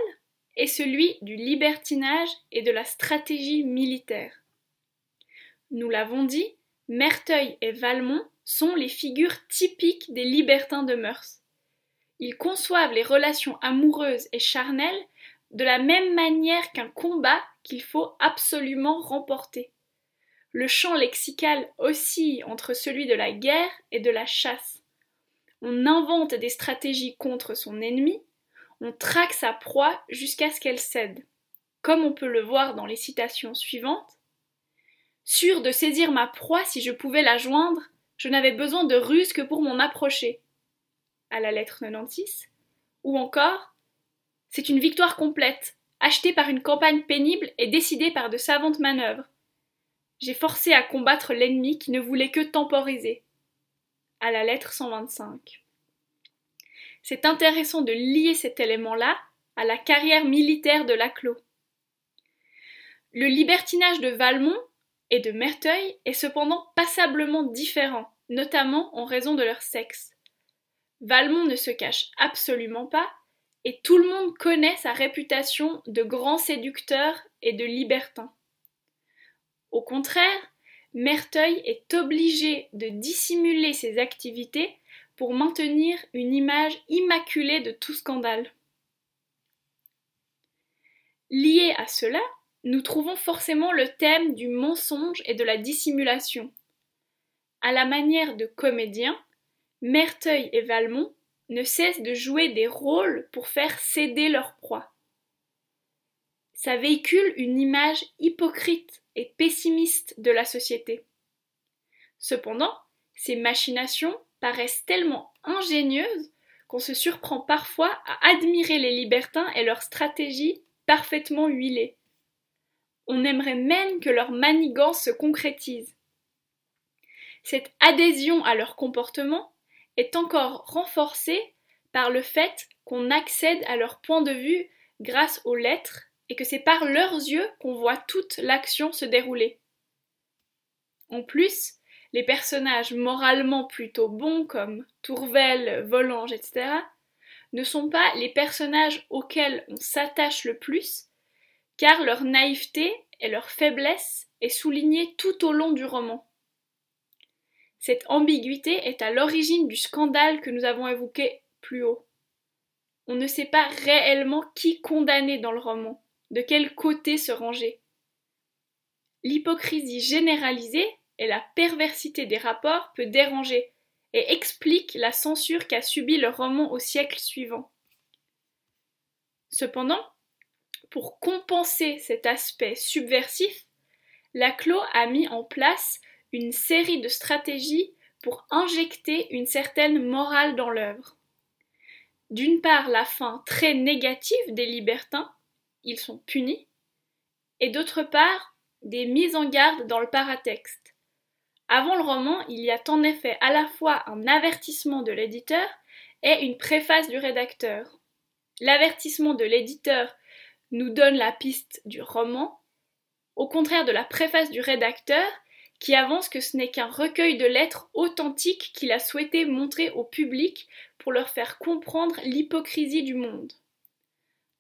est 0.57 0.67
celui 0.67 1.17
du 1.23 1.37
libertinage 1.37 2.29
et 2.53 2.63
de 2.63 2.71
la 2.71 2.85
stratégie 2.85 3.65
militaire. 3.65 4.43
Nous 5.71 5.89
l'avons 5.89 6.25
dit, 6.25 6.57
Merteuil 6.89 7.57
et 7.63 7.73
Valmont 7.73 8.25
sont 8.45 8.75
les 8.75 8.91
figures 8.91 9.47
typiques 9.49 10.13
des 10.13 10.25
libertins 10.25 10.83
de 10.83 10.95
mœurs. 10.95 11.41
Ils 12.21 12.37
conçoivent 12.37 12.93
les 12.93 13.03
relations 13.03 13.57
amoureuses 13.61 14.29
et 14.33 14.39
charnelles 14.39 15.07
de 15.51 15.65
la 15.65 15.79
même 15.79 16.15
manière 16.15 16.73
qu'un 16.73 16.89
combat 16.89 17.41
qu'il 17.63 17.83
faut 17.83 18.15
absolument 18.19 19.01
remporter. 19.01 19.73
Le 20.53 20.69
champ 20.69 20.95
lexical 20.95 21.69
oscille 21.79 22.45
entre 22.45 22.75
celui 22.75 23.07
de 23.07 23.15
la 23.15 23.33
guerre 23.33 23.71
et 23.91 24.01
de 24.01 24.11
la 24.11 24.27
chasse. 24.27 24.83
On 25.63 25.87
invente 25.87 26.35
des 26.35 26.49
stratégies 26.49 27.17
contre 27.17 27.55
son 27.55 27.81
ennemi, 27.81 28.21
on 28.81 28.93
traque 28.93 29.33
sa 29.33 29.53
proie 29.53 30.05
jusqu'à 30.09 30.51
ce 30.51 30.61
qu'elle 30.61 30.79
cède, 30.79 31.27
comme 31.83 32.05
on 32.05 32.13
peut 32.13 32.29
le 32.29 32.43
voir 32.43 32.75
dans 32.75 32.87
les 32.87 32.97
citations 32.97 33.55
suivantes. 33.55 34.19
Sûr 35.25 35.63
de 35.63 35.73
saisir 35.73 36.13
ma 36.13 36.27
proie 36.27 36.65
si 36.65 36.83
je 36.83 36.93
pouvais 36.93 37.23
la 37.23 37.39
joindre, 37.39 37.81
je 38.17 38.29
n'avais 38.29 38.53
besoin 38.53 38.85
de 38.85 38.95
ruse 38.95 39.33
que 39.33 39.43
pour 39.43 39.63
m'en 39.63 39.79
approcher. 39.79 40.41
À 41.35 41.41
la 41.41 41.51
lettre 41.51 41.81
96. 41.81 42.47
Ou 43.03 43.19
encore, 43.19 43.75
c'est 44.51 44.69
une 44.69 44.79
victoire 44.79 45.17
complète, 45.17 45.77
achetée 45.99 46.33
par 46.33 46.49
une 46.49 46.63
campagne 46.63 47.03
pénible 47.03 47.51
et 47.59 47.67
décidée 47.67 48.13
par 48.13 48.31
de 48.31 48.37
savantes 48.37 48.79
manœuvres. 48.79 49.29
J'ai 50.21 50.35
forcé 50.35 50.73
à 50.73 50.85
combattre 50.85 51.35
l'ennemi 51.35 51.81
qui 51.81 51.91
ne 51.91 51.99
voulait 51.99 52.31
que 52.31 52.41
temporiser. 52.41 53.25
À 54.21 54.31
la 54.31 54.45
lettre 54.45 54.73
125 54.73 55.65
c'est 57.05 57.27
intéressant 57.27 57.83
de 57.83 57.93
lier 57.93 58.33
cet 58.33 58.59
élément-là 58.59 59.17
à 59.57 59.65
la 59.65 59.77
carrière 59.77 60.25
militaire 60.25 60.87
de 60.87 60.95
Laclos. 60.95 61.37
Le 63.13 63.27
libertinage 63.27 64.01
de 64.01 64.09
Valmont 64.09 64.59
et 65.11 65.21
de 65.21 65.31
Merteuil 65.31 65.99
est 66.07 66.15
cependant 66.15 66.67
passablement 66.75 67.43
différent, 67.43 68.11
notamment 68.31 68.97
en 68.97 69.05
raison 69.05 69.35
de 69.35 69.43
leur 69.43 69.61
sexe. 69.61 70.14
Valmont 71.05 71.45
ne 71.45 71.55
se 71.55 71.71
cache 71.71 72.07
absolument 72.17 72.87
pas, 72.87 73.07
et 73.65 73.81
tout 73.85 73.99
le 73.99 74.09
monde 74.09 74.37
connaît 74.39 74.77
sa 74.77 74.95
réputation 74.95 75.83
de 75.87 76.03
grand 76.03 76.39
séducteur 76.39 77.15
et 77.43 77.53
de 77.53 77.65
libertin. 77.65 78.33
Au 79.71 79.83
contraire, 79.83 80.51
Merteuil 80.95 81.61
est 81.67 81.93
obligé 81.93 82.69
de 82.73 82.89
dissimuler 82.89 83.75
ses 83.75 83.99
activités 83.99 84.79
pour 85.17 85.35
maintenir 85.35 85.99
une 86.15 86.33
image 86.33 86.83
immaculée 86.89 87.61
de 87.61 87.73
tout 87.73 87.95
scandale. 87.95 88.51
Lié 91.31 91.75
à 91.77 91.87
cela, 91.87 92.21
nous 92.63 92.81
trouvons 92.81 93.17
forcément 93.17 93.73
le 93.73 93.89
thème 93.97 94.35
du 94.35 94.49
mensonge 94.49 95.23
et 95.27 95.35
de 95.35 95.45
la 95.45 95.59
dissimulation. 95.59 96.51
À 97.61 97.73
la 97.73 97.85
manière 97.85 98.37
de 98.37 98.47
comédiens, 98.47 99.19
Merteuil 99.83 100.49
et 100.53 100.63
Valmont 100.63 101.15
ne 101.49 101.63
cessent 101.63 102.03
de 102.03 102.15
jouer 102.15 102.51
des 102.51 102.67
rôles 102.67 103.29
pour 103.33 103.49
faire 103.49 103.79
céder 103.79 104.29
leur 104.29 104.57
proie. 104.57 104.93
Ça 106.55 106.77
véhicule 106.77 107.35
une 107.37 107.61
image 107.61 108.05
hypocrite 108.19 109.03
et 109.17 109.35
pessimiste 109.37 110.15
de 110.19 110.31
la 110.31 110.45
société. 110.45 111.05
Cependant, 112.19 112.75
ces 113.15 113.37
machinations 113.37 114.17
paraissent 114.41 114.85
tellement 114.87 115.33
ingénieuses 115.45 116.31
qu'on 116.69 116.79
se 116.79 116.95
surprend 116.95 117.41
parfois 117.41 117.91
à 118.07 118.31
admirer 118.31 118.79
les 118.79 118.93
libertins 118.93 119.51
et 119.53 119.65
leurs 119.65 119.83
stratégies 119.83 120.63
parfaitement 120.87 121.49
huilées. 121.49 121.97
On 123.07 123.25
aimerait 123.25 123.55
même 123.55 124.01
que 124.01 124.11
leur 124.11 124.31
manigance 124.31 125.05
se 125.05 125.11
concrétise. 125.11 125.95
Cette 127.43 127.73
adhésion 127.81 128.43
à 128.45 128.55
leur 128.55 128.77
comportement 128.77 129.54
est 129.97 130.17
encore 130.17 130.65
renforcée 130.67 131.55
par 131.93 132.11
le 132.11 132.23
fait 132.23 132.69
qu'on 132.85 133.11
accède 133.11 133.63
à 133.67 133.77
leur 133.77 134.01
point 134.01 134.23
de 134.23 134.33
vue 134.33 134.69
grâce 135.01 135.41
aux 135.45 135.55
lettres 135.55 136.03
et 136.29 136.37
que 136.37 136.45
c'est 136.45 136.61
par 136.61 136.85
leurs 136.85 137.15
yeux 137.15 137.49
qu'on 137.61 137.75
voit 137.75 137.97
toute 137.97 138.37
l'action 138.39 138.93
se 138.93 139.05
dérouler. 139.05 139.61
En 141.09 141.23
plus, 141.23 141.75
les 142.13 142.23
personnages 142.23 142.93
moralement 142.93 143.65
plutôt 143.65 144.09
bons 144.09 144.47
comme 144.47 144.87
Tourvel, 145.03 145.85
Volange, 145.87 146.33
etc., 146.33 146.67
ne 147.53 147.63
sont 147.63 147.89
pas 147.89 148.15
les 148.17 148.31
personnages 148.31 149.07
auxquels 149.11 149.65
on 149.69 149.77
s'attache 149.77 150.45
le 150.45 150.59
plus, 150.59 151.09
car 151.77 152.03
leur 152.03 152.25
naïveté 152.25 152.93
et 153.21 153.29
leur 153.29 153.51
faiblesse 153.51 154.29
est 154.41 154.49
soulignée 154.49 155.15
tout 155.17 155.45
au 155.45 155.53
long 155.53 155.73
du 155.73 155.85
roman. 155.85 156.27
Cette 157.85 158.07
ambiguïté 158.09 158.89
est 158.89 159.03
à 159.03 159.11
l'origine 159.11 159.69
du 159.69 159.77
scandale 159.77 160.41
que 160.41 160.49
nous 160.49 160.65
avons 160.65 160.89
évoqué 160.89 161.43
plus 161.61 161.83
haut. 161.83 162.09
On 163.07 163.15
ne 163.15 163.27
sait 163.27 163.45
pas 163.45 163.69
réellement 163.85 164.43
qui 164.57 164.81
condamner 164.81 165.37
dans 165.37 165.53
le 165.53 165.61
roman, 165.61 166.03
de 166.31 166.41
quel 166.41 166.75
côté 166.75 167.19
se 167.19 167.31
ranger. 167.31 167.83
L'hypocrisie 169.23 170.01
généralisée 170.01 170.89
et 171.19 171.27
la 171.27 171.45
perversité 171.57 172.25
des 172.25 172.39
rapports 172.39 172.95
peut 172.97 173.05
déranger 173.05 173.75
et 174.15 174.33
explique 174.33 174.95
la 174.95 175.13
censure 175.13 175.69
qu'a 175.69 175.83
subi 175.83 176.17
le 176.17 176.31
roman 176.31 176.73
au 176.73 176.79
siècle 176.79 177.19
suivant. 177.19 177.71
Cependant, 179.51 180.03
pour 180.89 181.21
compenser 181.21 181.99
cet 181.99 182.25
aspect 182.25 182.77
subversif, 182.77 183.67
Laclos 184.33 184.81
a 184.95 185.05
mis 185.05 185.29
en 185.29 185.45
place 185.45 186.01
une 186.35 186.51
série 186.51 187.01
de 187.01 187.07
stratégies 187.07 187.95
pour 188.21 188.45
injecter 188.51 189.33
une 189.33 189.47
certaine 189.47 190.05
morale 190.05 190.57
dans 190.57 190.69
l'œuvre. 190.69 191.17
D'une 192.29 192.61
part, 192.61 192.89
la 192.89 193.05
fin 193.05 193.45
très 193.47 193.73
négative 193.73 194.37
des 194.49 194.67
libertins, 194.67 195.33
ils 195.85 195.99
sont 195.99 196.19
punis, 196.27 196.67
et 197.61 197.71
d'autre 197.71 198.03
part, 198.03 198.57
des 198.83 199.07
mises 199.07 199.37
en 199.37 199.49
garde 199.49 199.87
dans 199.87 200.01
le 200.01 200.11
paratexte. 200.11 200.97
Avant 201.69 201.95
le 201.95 202.03
roman, 202.03 202.45
il 202.49 202.65
y 202.65 202.73
a 202.73 202.83
en 202.89 203.05
effet 203.05 203.39
à 203.41 203.53
la 203.53 203.69
fois 203.69 204.03
un 204.11 204.27
avertissement 204.27 205.03
de 205.03 205.13
l'éditeur 205.13 205.69
et 206.25 206.45
une 206.45 206.59
préface 206.59 207.09
du 207.09 207.17
rédacteur. 207.17 208.01
L'avertissement 208.61 209.35
de 209.35 209.45
l'éditeur 209.45 210.13
nous 210.73 210.91
donne 210.91 211.15
la 211.15 211.31
piste 211.31 211.81
du 211.85 212.03
roman, 212.03 212.61
au 213.37 213.47
contraire 213.47 213.85
de 213.85 213.93
la 213.93 214.05
préface 214.05 214.51
du 214.51 214.61
rédacteur 214.61 215.25
qui 215.79 215.95
avance 215.95 216.29
que 216.29 216.41
ce 216.41 216.57
n'est 216.57 216.71
qu'un 216.71 216.87
recueil 216.87 217.37
de 217.37 217.45
lettres 217.45 217.91
authentiques 217.95 218.73
qu'il 218.75 218.93
a 218.93 218.99
souhaité 218.99 219.45
montrer 219.45 219.91
au 219.91 220.05
public 220.05 220.69
pour 220.99 221.13
leur 221.13 221.29
faire 221.29 221.59
comprendre 221.59 222.17
l'hypocrisie 222.25 223.03
du 223.03 223.15
monde. 223.15 223.53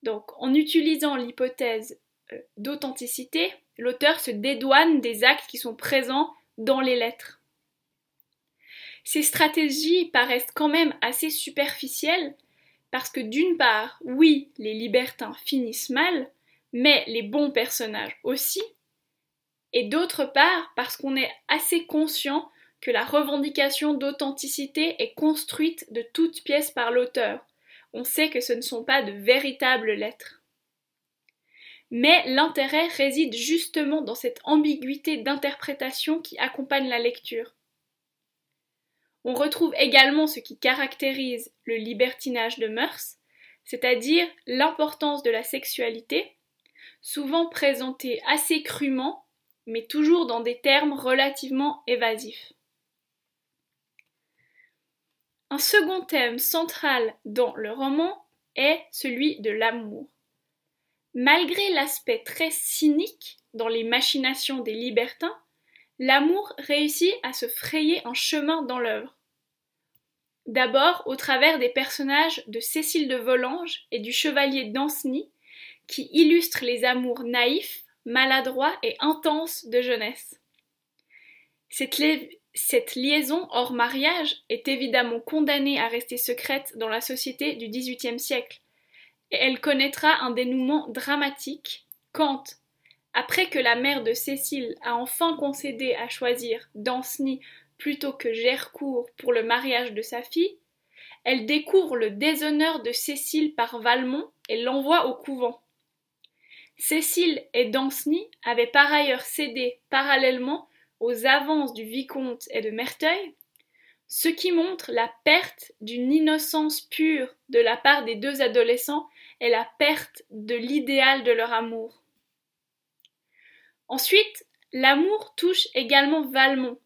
Donc, 0.03 0.31
en 0.41 0.53
utilisant 0.53 1.17
l'hypothèse 1.17 1.99
euh, 2.33 2.39
d'authenticité, 2.57 3.53
l'auteur 3.79 4.21
se 4.21 4.31
dédouane 4.31 5.01
des 5.01 5.25
actes 5.25 5.49
qui 5.49 5.59
sont 5.59 5.75
présents 5.75 6.35
dans 6.59 6.81
les 6.81 6.97
lettres. 6.97 7.41
Ces 9.05 9.23
stratégies 9.23 10.07
paraissent 10.07 10.51
quand 10.55 10.69
même 10.69 10.95
assez 11.01 11.31
superficielles 11.31 12.35
parce 12.91 13.11
que 13.11 13.21
d'une 13.21 13.57
part, 13.57 13.99
oui, 14.05 14.51
les 14.59 14.75
libertins 14.75 15.35
finissent 15.45 15.91
mal, 15.91 16.31
mais 16.73 17.05
les 17.07 17.23
bons 17.23 17.51
personnages 17.51 18.19
aussi, 18.23 18.63
et 19.75 19.85
d'autre 19.85 20.25
part 20.25 20.73
parce 20.77 20.97
qu'on 20.97 21.17
est 21.17 21.31
assez 21.49 21.85
conscient 21.85 22.51
que 22.81 22.91
la 22.91 23.05
revendication 23.05 23.93
d'authenticité 23.93 25.03
est 25.03 25.13
construite 25.13 25.93
de 25.93 26.03
toutes 26.15 26.43
pièces 26.43 26.71
par 26.71 26.91
l'auteur. 26.91 27.45
On 27.93 28.05
sait 28.05 28.31
que 28.31 28.41
ce 28.41 28.55
ne 28.55 28.63
sont 28.63 28.85
pas 28.85 29.03
de 29.03 29.13
véritables 29.13 29.93
lettres 29.93 30.41
mais 31.97 32.25
l'intérêt 32.27 32.89
réside 32.89 33.35
justement 33.35 34.03
dans 34.03 34.17
cette 34.17 34.41
ambiguïté 34.43 35.19
d'interprétation 35.19 36.21
qui 36.21 36.37
accompagne 36.39 36.89
la 36.89 36.99
lecture. 36.99 37.55
On 39.23 39.33
retrouve 39.35 39.73
également 39.79 40.27
ce 40.27 40.41
qui 40.41 40.59
caractérise 40.59 41.53
le 41.65 41.77
libertinage 41.77 42.59
de 42.59 42.67
mœurs, 42.67 43.19
c'est-à-dire 43.65 44.27
l'importance 44.49 45.23
de 45.23 45.31
la 45.31 45.45
sexualité, 45.45 46.37
souvent 47.01 47.49
présenté 47.49 48.21
assez 48.27 48.65
crûment, 48.65 49.24
mais 49.67 49.87
toujours 49.87 50.27
dans 50.27 50.41
des 50.41 50.61
termes 50.61 50.93
relativement 50.93 51.83
évasifs. 51.87 52.53
Un 55.51 55.59
second 55.59 56.03
thème 56.03 56.39
central 56.39 57.15
dans 57.25 57.55
le 57.55 57.71
roman 57.71 58.27
est 58.57 58.81
celui 58.91 59.41
de 59.41 59.51
l'amour. 59.51 60.09
Malgré 61.15 61.71
l'aspect 61.71 62.23
très 62.25 62.51
cynique 62.51 63.39
dans 63.53 63.69
les 63.69 63.85
machinations 63.85 64.61
des 64.61 64.75
libertins, 64.75 65.37
l'amour 65.99 66.53
réussit 66.59 67.15
à 67.23 67.33
se 67.33 67.47
frayer 67.47 68.05
un 68.05 68.15
chemin 68.15 68.63
dans 68.63 68.81
l'œuvre. 68.81 69.17
D'abord 70.47 71.05
au 71.07 71.17
travers 71.17 71.59
des 71.59 71.69
personnages 71.69 72.43
de 72.49 72.61
Cécile 72.61 73.09
de 73.09 73.17
Volanges 73.17 73.87
et 73.93 74.01
du 74.01 74.13
chevalier 74.13 74.65
d'Anceny, 74.65 75.31
qui 75.87 76.09
illustrent 76.13 76.65
les 76.65 76.85
amours 76.85 77.23
naïfs, 77.23 77.84
maladroits 78.05 78.77
et 78.83 78.97
intenses 79.01 79.67
de 79.67 79.81
jeunesse. 79.81 80.41
Cette 81.71 82.95
liaison 82.95 83.49
hors 83.51 83.73
mariage 83.73 84.37
est 84.49 84.69
évidemment 84.69 85.21
condamnée 85.21 85.81
à 85.81 85.89
rester 85.89 86.17
secrète 86.17 86.73
dans 86.77 86.89
la 86.89 87.01
société 87.01 87.55
du 87.55 87.69
XVIIIe 87.69 88.21
siècle, 88.21 88.61
et 89.31 89.37
elle 89.37 89.61
connaîtra 89.61 90.23
un 90.23 90.31
dénouement 90.31 90.87
dramatique 90.89 91.87
quand, 92.13 92.45
après 93.13 93.49
que 93.49 93.59
la 93.59 93.75
mère 93.75 94.05
de 94.05 94.13
Cécile 94.13 94.77
a 94.83 94.95
enfin 94.95 95.37
concédé 95.37 95.95
à 95.95 96.09
choisir 96.09 96.69
Danceny 96.75 97.41
plutôt 97.79 98.13
que 98.13 98.33
Gercourt 98.33 99.09
pour 99.17 99.33
le 99.33 99.43
mariage 99.43 99.93
de 99.93 100.03
sa 100.03 100.23
fille, 100.23 100.59
elle 101.25 101.47
découvre 101.47 101.97
le 101.97 102.11
déshonneur 102.11 102.83
de 102.83 102.93
Cécile 102.93 103.55
par 103.55 103.81
Valmont 103.81 104.31
et 104.49 104.63
l'envoie 104.63 105.07
au 105.07 105.15
couvent. 105.15 105.64
Cécile 106.77 107.47
et 107.55 107.67
Danceny 107.67 108.29
avaient 108.43 108.67
par 108.67 108.93
ailleurs 108.93 109.23
cédé 109.23 109.81
parallèlement 109.91 110.69
aux 111.01 111.27
avances 111.27 111.73
du 111.73 111.85
vicomte 111.85 112.45
et 112.51 112.61
de 112.61 112.71
Merteuil, 112.71 113.35
ce 114.07 114.29
qui 114.29 114.53
montre 114.53 114.93
la 114.93 115.13
perte 115.25 115.73
d'une 115.81 116.13
innocence 116.13 116.83
pure 116.83 117.35
de 117.49 117.59
la 117.59 117.77
part 117.77 118.05
des 118.05 118.17
deux 118.17 118.43
adolescents 118.43 119.09
et 119.41 119.49
la 119.49 119.69
perte 119.79 120.23
de 120.31 120.55
l'idéal 120.55 121.25
de 121.25 121.33
leur 121.33 121.53
amour. 121.53 122.03
Ensuite, 123.89 124.47
l'amour 124.73 125.35
touche 125.37 125.69
également 125.75 126.23
Valmont, 126.31 126.79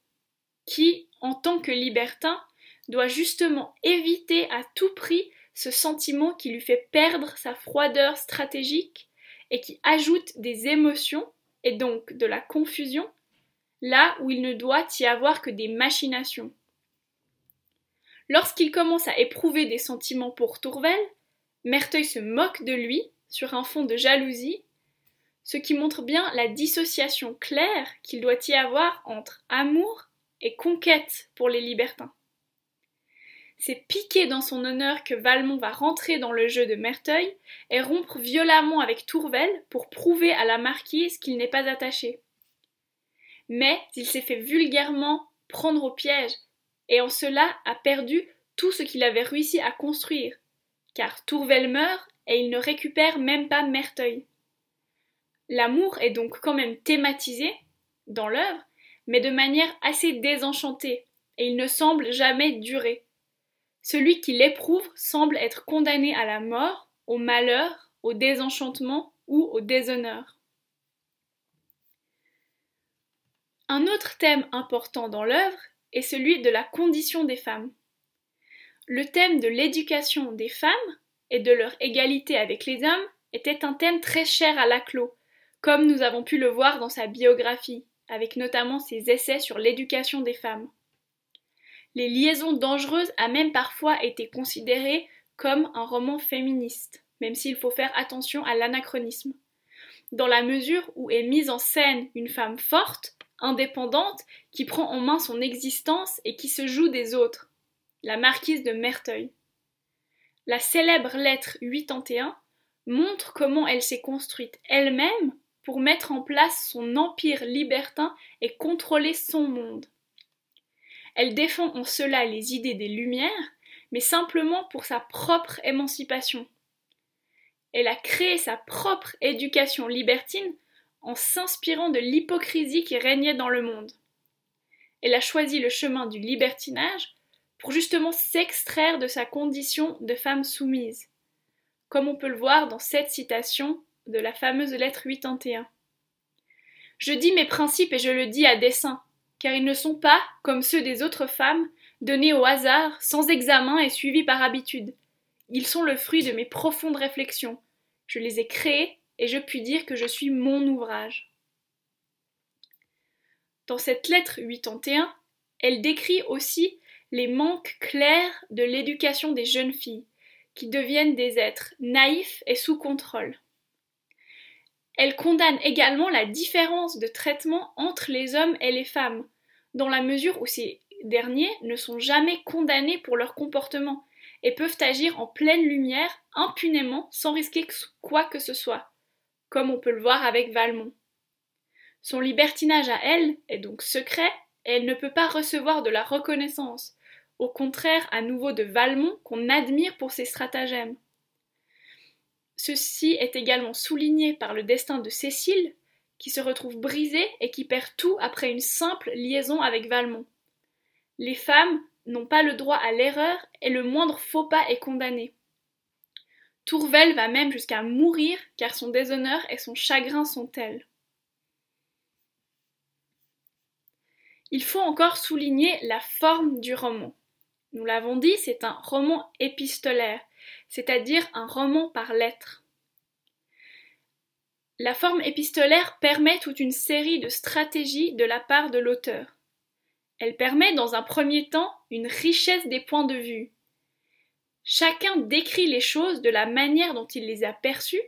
qui, 0.67 1.09
en 1.21 1.35
tant 1.35 1.61
que 1.61 1.73
libertin, 1.73 2.41
doit 2.89 3.09
justement 3.09 3.75
éviter 3.83 4.51
à 4.51 4.63
tout 4.75 4.93
prix 4.95 5.31
ce 5.55 5.71
sentiment 5.71 6.35
qui 6.35 6.51
lui 6.51 6.61
fait 6.61 6.89
perdre 6.93 7.37
sa 7.37 7.55
froideur 7.55 8.17
stratégique 8.17 9.08
et 9.51 9.61
qui 9.61 9.81
ajoute 9.83 10.33
des 10.37 10.67
émotions 10.67 11.27
et 11.65 11.73
donc 11.73 12.13
de 12.13 12.27
la 12.27 12.41
confusion 12.41 13.09
là 13.81 14.17
où 14.21 14.31
il 14.31 14.43
ne 14.43 14.55
doit 14.55 14.87
y 14.99 15.07
avoir 15.07 15.41
que 15.41 15.51
des 15.51 15.69
machinations. 15.69 16.53
Lorsqu'il 18.29 18.71
commence 18.71 19.09
à 19.09 19.19
éprouver 19.19 19.67
des 19.67 19.79
sentiments 19.79 20.31
pour 20.31 20.61
Tourvel, 20.61 20.99
Merteuil 21.65 22.05
se 22.05 22.19
moque 22.19 22.63
de 22.65 22.75
lui 22.75 23.03
sur 23.29 23.55
un 23.55 23.65
fond 23.65 23.85
de 23.85 23.97
jalousie, 23.97 24.63
ce 25.45 25.57
qui 25.57 25.75
montre 25.75 26.03
bien 26.03 26.31
la 26.35 26.49
dissociation 26.49 27.35
claire 27.35 27.89
qu'il 28.03 28.21
doit 28.21 28.37
y 28.49 28.53
avoir 28.53 29.03
entre 29.07 29.45
amour 29.49 30.09
et 30.41 30.57
conquête 30.57 31.31
pour 31.35 31.49
les 31.49 31.61
libertins. 31.61 32.13
C'est 33.59 33.87
piqué 33.89 34.27
dans 34.27 34.41
son 34.41 34.65
honneur 34.65 35.03
que 35.03 35.15
Valmont 35.15 35.59
va 35.59 35.71
rentrer 35.71 36.19
dans 36.19 36.33
le 36.33 36.47
jeu 36.47 36.67
de 36.67 36.77
Merteuil 36.77 37.37
et 37.71 37.81
rompre 37.81 38.19
violemment 38.19 38.81
avec 38.81 39.05
Tourvel 39.05 39.51
pour 39.69 39.91
prouver 39.91 40.33
à 40.33 40.45
la 40.45 40.59
marquise 40.59 41.19
qu'il 41.19 41.37
n'est 41.37 41.49
pas 41.49 41.69
attaché. 41.69 42.21
Mais 43.49 43.81
il 43.97 44.07
s'est 44.07 44.21
fait 44.21 44.41
vulgairement 44.41 45.29
prendre 45.49 45.83
au 45.83 45.91
piège 45.91 46.33
et 46.89 47.01
en 47.01 47.09
cela 47.09 47.57
a 47.65 47.75
perdu 47.75 48.29
tout 48.57 48.73
ce 48.73 48.83
qu'il 48.83 49.03
avait 49.03 49.23
réussi 49.23 49.61
à 49.61 49.73
construire, 49.73 50.37
car 50.95 51.25
Tourvel 51.25 51.69
meurt 51.69 52.09
et 52.27 52.41
il 52.41 52.51
ne 52.51 52.59
récupère 52.59 53.19
même 53.19 53.49
pas 53.49 53.63
Merteuil. 53.63 54.27
L'amour 55.49 55.99
est 56.01 56.11
donc 56.11 56.41
quand 56.41 56.55
même 56.55 56.77
thématisé 56.79 57.51
dans 58.07 58.29
l'œuvre, 58.29 58.63
mais 59.07 59.21
de 59.21 59.31
manière 59.31 59.75
assez 59.83 60.15
désenchantée, 60.15 61.07
et 61.39 61.49
il 61.49 61.57
ne 61.57 61.67
semble 61.67 62.13
jamais 62.13 62.53
durer. 62.53 63.07
Celui 63.91 64.21
qui 64.21 64.33
l'éprouve 64.33 64.87
semble 64.95 65.39
être 65.39 65.65
condamné 65.65 66.15
à 66.15 66.27
la 66.27 66.41
mort, 66.41 66.91
au 67.07 67.17
malheur, 67.17 67.91
au 68.03 68.13
désenchantement 68.13 69.15
ou 69.27 69.45
au 69.45 69.63
déshonneur. 69.63 70.37
Un 73.71 73.87
autre 73.87 74.19
thème 74.19 74.47
important 74.53 75.09
dans 75.09 75.25
l'œuvre 75.25 75.57
est 75.95 76.03
celui 76.03 76.43
de 76.43 76.51
la 76.51 76.65
condition 76.65 77.25
des 77.25 77.37
femmes. 77.37 77.73
Le 78.87 79.07
thème 79.07 79.41
de 79.41 79.49
l'éducation 79.49 80.33
des 80.33 80.51
femmes 80.51 80.73
et 81.31 81.41
de 81.41 81.53
leur 81.53 81.75
égalité 81.81 82.37
avec 82.37 82.67
les 82.67 82.85
hommes 82.85 83.07
était 83.33 83.65
un 83.65 83.73
thème 83.73 84.03
très 84.03 84.27
cher 84.27 84.59
à 84.59 84.67
Laclos, 84.67 85.15
comme 85.63 85.87
nous 85.87 86.03
avons 86.03 86.25
pu 86.25 86.37
le 86.37 86.49
voir 86.49 86.79
dans 86.79 86.91
sa 86.91 87.07
biographie, 87.07 87.87
avec 88.09 88.37
notamment 88.37 88.81
ses 88.81 89.09
essais 89.09 89.39
sur 89.39 89.57
l'éducation 89.57 90.21
des 90.21 90.35
femmes. 90.35 90.69
Les 91.99 92.09
liaisons 92.09 92.53
dangereuses 92.53 93.11
a 93.17 93.27
même 93.27 93.51
parfois 93.51 94.01
été 94.05 94.31
considérées 94.31 95.09
comme 95.35 95.69
un 95.75 95.85
roman 95.85 96.21
féministe, 96.21 97.05
même 97.21 97.35
s'il 97.35 97.57
faut 97.57 97.73
faire 97.73 97.91
attention 97.97 98.45
à 98.45 98.55
l'anachronisme, 98.55 99.33
dans 100.13 100.29
la 100.29 100.45
mesure 100.45 100.89
où 100.95 101.11
est 101.11 101.25
mise 101.25 101.51
en 101.51 101.59
scène 101.59 102.09
une 102.15 102.29
femme 102.29 102.57
forte, 102.57 103.17
indépendante, 103.41 104.21
qui 104.53 104.65
prend 104.65 104.89
en 104.89 105.01
main 105.01 105.19
son 105.19 105.41
existence 105.41 106.21
et 106.25 106.37
qui 106.37 106.49
se 106.49 106.69
joue 106.69 106.87
des 106.87 107.17
autres, 107.17 107.51
la 108.05 108.17
marquise 108.17 108.63
de 108.63 108.71
Merteuil. 108.71 109.33
La 110.47 110.61
célèbre 110.61 111.17
lettre 111.17 111.59
81 111.61 112.37
montre 112.87 113.33
comment 113.33 113.67
elle 113.67 113.83
s'est 113.83 114.03
construite 114.03 114.61
elle-même 114.69 115.35
pour 115.65 115.81
mettre 115.81 116.13
en 116.13 116.23
place 116.23 116.69
son 116.71 116.95
empire 116.95 117.45
libertin 117.45 118.15
et 118.41 118.57
contrôler 118.57 119.15
son 119.15 119.49
monde. 119.49 119.87
Elle 121.19 121.35
défend 121.35 121.75
en 121.75 121.83
cela 121.83 122.25
les 122.25 122.55
idées 122.55 122.75
des 122.75 122.87
Lumières, 122.87 123.29
mais 123.91 123.99
simplement 123.99 124.69
pour 124.71 124.85
sa 124.85 125.01
propre 125.01 125.59
émancipation. 125.65 126.47
Elle 127.73 127.89
a 127.89 127.97
créé 127.97 128.39
sa 128.39 128.57
propre 128.57 129.17
éducation 129.21 129.89
libertine 129.89 130.55
en 131.01 131.17
s'inspirant 131.17 131.89
de 131.89 131.99
l'hypocrisie 131.99 132.85
qui 132.85 132.99
régnait 132.99 133.35
dans 133.35 133.49
le 133.49 133.63
monde. 133.63 133.91
Elle 135.03 135.13
a 135.13 135.21
choisi 135.21 135.59
le 135.59 135.69
chemin 135.69 136.07
du 136.07 136.21
libertinage 136.21 137.17
pour 137.59 137.73
justement 137.73 138.13
s'extraire 138.13 139.01
de 139.01 139.09
sa 139.09 139.25
condition 139.25 139.99
de 140.01 140.15
femme 140.15 140.45
soumise, 140.45 141.09
comme 141.89 142.07
on 142.07 142.15
peut 142.15 142.29
le 142.29 142.39
voir 142.39 142.69
dans 142.69 142.79
cette 142.79 143.11
citation 143.11 143.83
de 144.07 144.21
la 144.21 144.33
fameuse 144.33 144.73
lettre 144.73 145.03
81. 145.09 145.67
Je 146.99 147.13
dis 147.13 147.33
mes 147.33 147.47
principes 147.47 147.93
et 147.93 147.99
je 147.99 148.13
le 148.13 148.29
dis 148.29 148.47
à 148.47 148.55
dessein, 148.55 149.03
car 149.39 149.55
ils 149.55 149.65
ne 149.65 149.75
sont 149.75 149.95
pas, 149.95 150.21
comme 150.43 150.63
ceux 150.63 150.83
des 150.83 151.03
autres 151.03 151.27
femmes, 151.27 151.69
donnés 152.01 152.33
au 152.33 152.45
hasard, 152.45 153.01
sans 153.01 153.29
examen 153.29 153.79
et 153.79 153.91
suivis 153.91 154.25
par 154.25 154.43
habitude. 154.43 154.95
Ils 155.49 155.67
sont 155.67 155.83
le 155.83 155.97
fruit 155.97 156.25
de 156.25 156.33
mes 156.33 156.45
profondes 156.45 156.97
réflexions. 156.97 157.59
Je 158.07 158.19
les 158.19 158.41
ai 158.41 158.47
créés 158.47 158.99
et 159.19 159.29
je 159.29 159.39
puis 159.39 159.63
dire 159.63 159.87
que 159.87 159.97
je 159.97 160.07
suis 160.07 160.31
mon 160.31 160.67
ouvrage. 160.67 161.33
Dans 163.67 163.79
cette 163.79 164.09
lettre 164.09 164.41
81, 164.41 165.13
elle 165.61 165.83
décrit 165.83 166.23
aussi 166.23 166.79
les 167.11 167.29
manques 167.29 167.77
clairs 167.81 168.45
de 168.51 168.63
l'éducation 168.63 169.33
des 169.33 169.45
jeunes 169.45 169.73
filles, 169.73 170.07
qui 170.55 170.69
deviennent 170.69 171.15
des 171.15 171.39
êtres 171.39 171.75
naïfs 171.81 172.43
et 172.47 172.55
sous 172.55 172.79
contrôle. 172.79 173.39
Elle 174.99 175.15
condamne 175.15 175.61
également 175.63 176.09
la 176.09 176.27
différence 176.27 176.99
de 176.99 177.07
traitement 177.07 177.73
entre 177.77 178.11
les 178.11 178.35
hommes 178.35 178.57
et 178.61 178.73
les 178.73 178.85
femmes, 178.85 179.29
dans 179.73 179.89
la 179.89 180.03
mesure 180.03 180.43
où 180.43 180.47
ces 180.47 180.81
derniers 181.05 181.53
ne 181.63 181.77
sont 181.77 182.01
jamais 182.01 182.43
condamnés 182.43 182.99
pour 182.99 183.17
leur 183.17 183.37
comportement 183.37 184.05
et 184.43 184.57
peuvent 184.57 184.77
agir 184.81 185.21
en 185.21 185.29
pleine 185.29 185.63
lumière 185.63 186.11
impunément 186.35 187.09
sans 187.13 187.33
risquer 187.33 187.65
quoi 188.01 188.25
que 188.25 188.41
ce 188.41 188.55
soit, 188.55 188.91
comme 189.51 189.71
on 189.71 189.79
peut 189.79 189.93
le 189.93 190.03
voir 190.03 190.27
avec 190.27 190.53
Valmont. 190.53 190.93
Son 192.03 192.19
libertinage 192.19 192.89
à 192.89 192.99
elle 193.05 193.37
est 193.49 193.59
donc 193.59 193.83
secret 193.83 194.33
et 194.65 194.73
elle 194.73 194.85
ne 194.85 194.95
peut 194.95 195.13
pas 195.13 195.29
recevoir 195.29 195.85
de 195.85 195.91
la 195.91 196.03
reconnaissance, 196.03 196.97
au 197.39 197.49
contraire 197.49 198.09
à 198.11 198.21
nouveau 198.21 198.51
de 198.51 198.65
Valmont 198.65 199.17
qu'on 199.23 199.49
admire 199.49 199.97
pour 199.97 200.11
ses 200.11 200.25
stratagèmes. 200.25 200.97
Ceci 202.59 203.13
est 203.13 203.37
également 203.37 203.73
souligné 203.73 204.35
par 204.35 204.53
le 204.53 204.65
destin 204.65 204.99
de 204.99 205.09
Cécile, 205.09 205.75
qui 206.19 206.29
se 206.29 206.41
retrouve 206.41 206.77
brisée 206.77 207.27
et 207.41 207.53
qui 207.53 207.65
perd 207.65 207.87
tout 207.97 208.17
après 208.21 208.51
une 208.51 208.61
simple 208.61 209.13
liaison 209.15 209.63
avec 209.63 209.87
Valmont. 209.87 210.27
Les 211.19 211.37
femmes 211.37 211.81
n'ont 212.07 212.27
pas 212.27 212.43
le 212.43 212.55
droit 212.55 212.77
à 212.77 212.91
l'erreur 212.91 213.39
et 213.63 213.71
le 213.71 213.85
moindre 213.85 214.19
faux 214.19 214.49
pas 214.49 214.69
est 214.69 214.81
condamné. 214.81 215.35
Tourvel 216.65 217.15
va 217.15 217.29
même 217.29 217.53
jusqu'à 217.53 217.83
mourir 217.83 218.37
car 218.57 218.75
son 218.75 218.89
déshonneur 218.89 219.41
et 219.51 219.59
son 219.59 219.77
chagrin 219.77 220.25
sont 220.25 220.49
tels. 220.49 220.85
Il 224.51 224.65
faut 224.65 224.81
encore 224.81 225.17
souligner 225.17 225.79
la 225.83 226.01
forme 226.01 226.59
du 226.61 226.75
roman. 226.75 227.15
Nous 227.73 227.85
l'avons 227.85 228.17
dit, 228.17 228.37
c'est 228.39 228.65
un 228.65 228.73
roman 228.83 229.31
épistolaire, 229.39 230.21
c'est-à-dire 230.69 231.27
un 231.35 231.47
roman 231.47 231.89
par 231.89 232.13
lettres. 232.13 232.65
La 234.79 234.95
forme 234.95 235.21
épistolaire 235.23 235.99
permet 236.01 236.39
toute 236.39 236.61
une 236.61 236.73
série 236.73 237.19
de 237.19 237.29
stratégies 237.29 238.13
de 238.15 238.25
la 238.25 238.39
part 238.39 238.71
de 238.71 238.79
l'auteur. 238.79 239.37
Elle 240.21 240.37
permet 240.37 240.75
dans 240.75 240.95
un 240.95 241.03
premier 241.03 241.49
temps 241.49 241.73
une 241.91 242.07
richesse 242.07 242.67
des 242.69 242.81
points 242.81 243.05
de 243.05 243.17
vue. 243.17 243.53
Chacun 244.63 245.17
décrit 245.17 245.67
les 245.67 245.81
choses 245.81 246.21
de 246.21 246.31
la 246.31 246.47
manière 246.47 246.95
dont 246.95 247.07
il 247.07 247.27
les 247.27 247.43
a 247.43 247.53
perçues, 247.53 248.03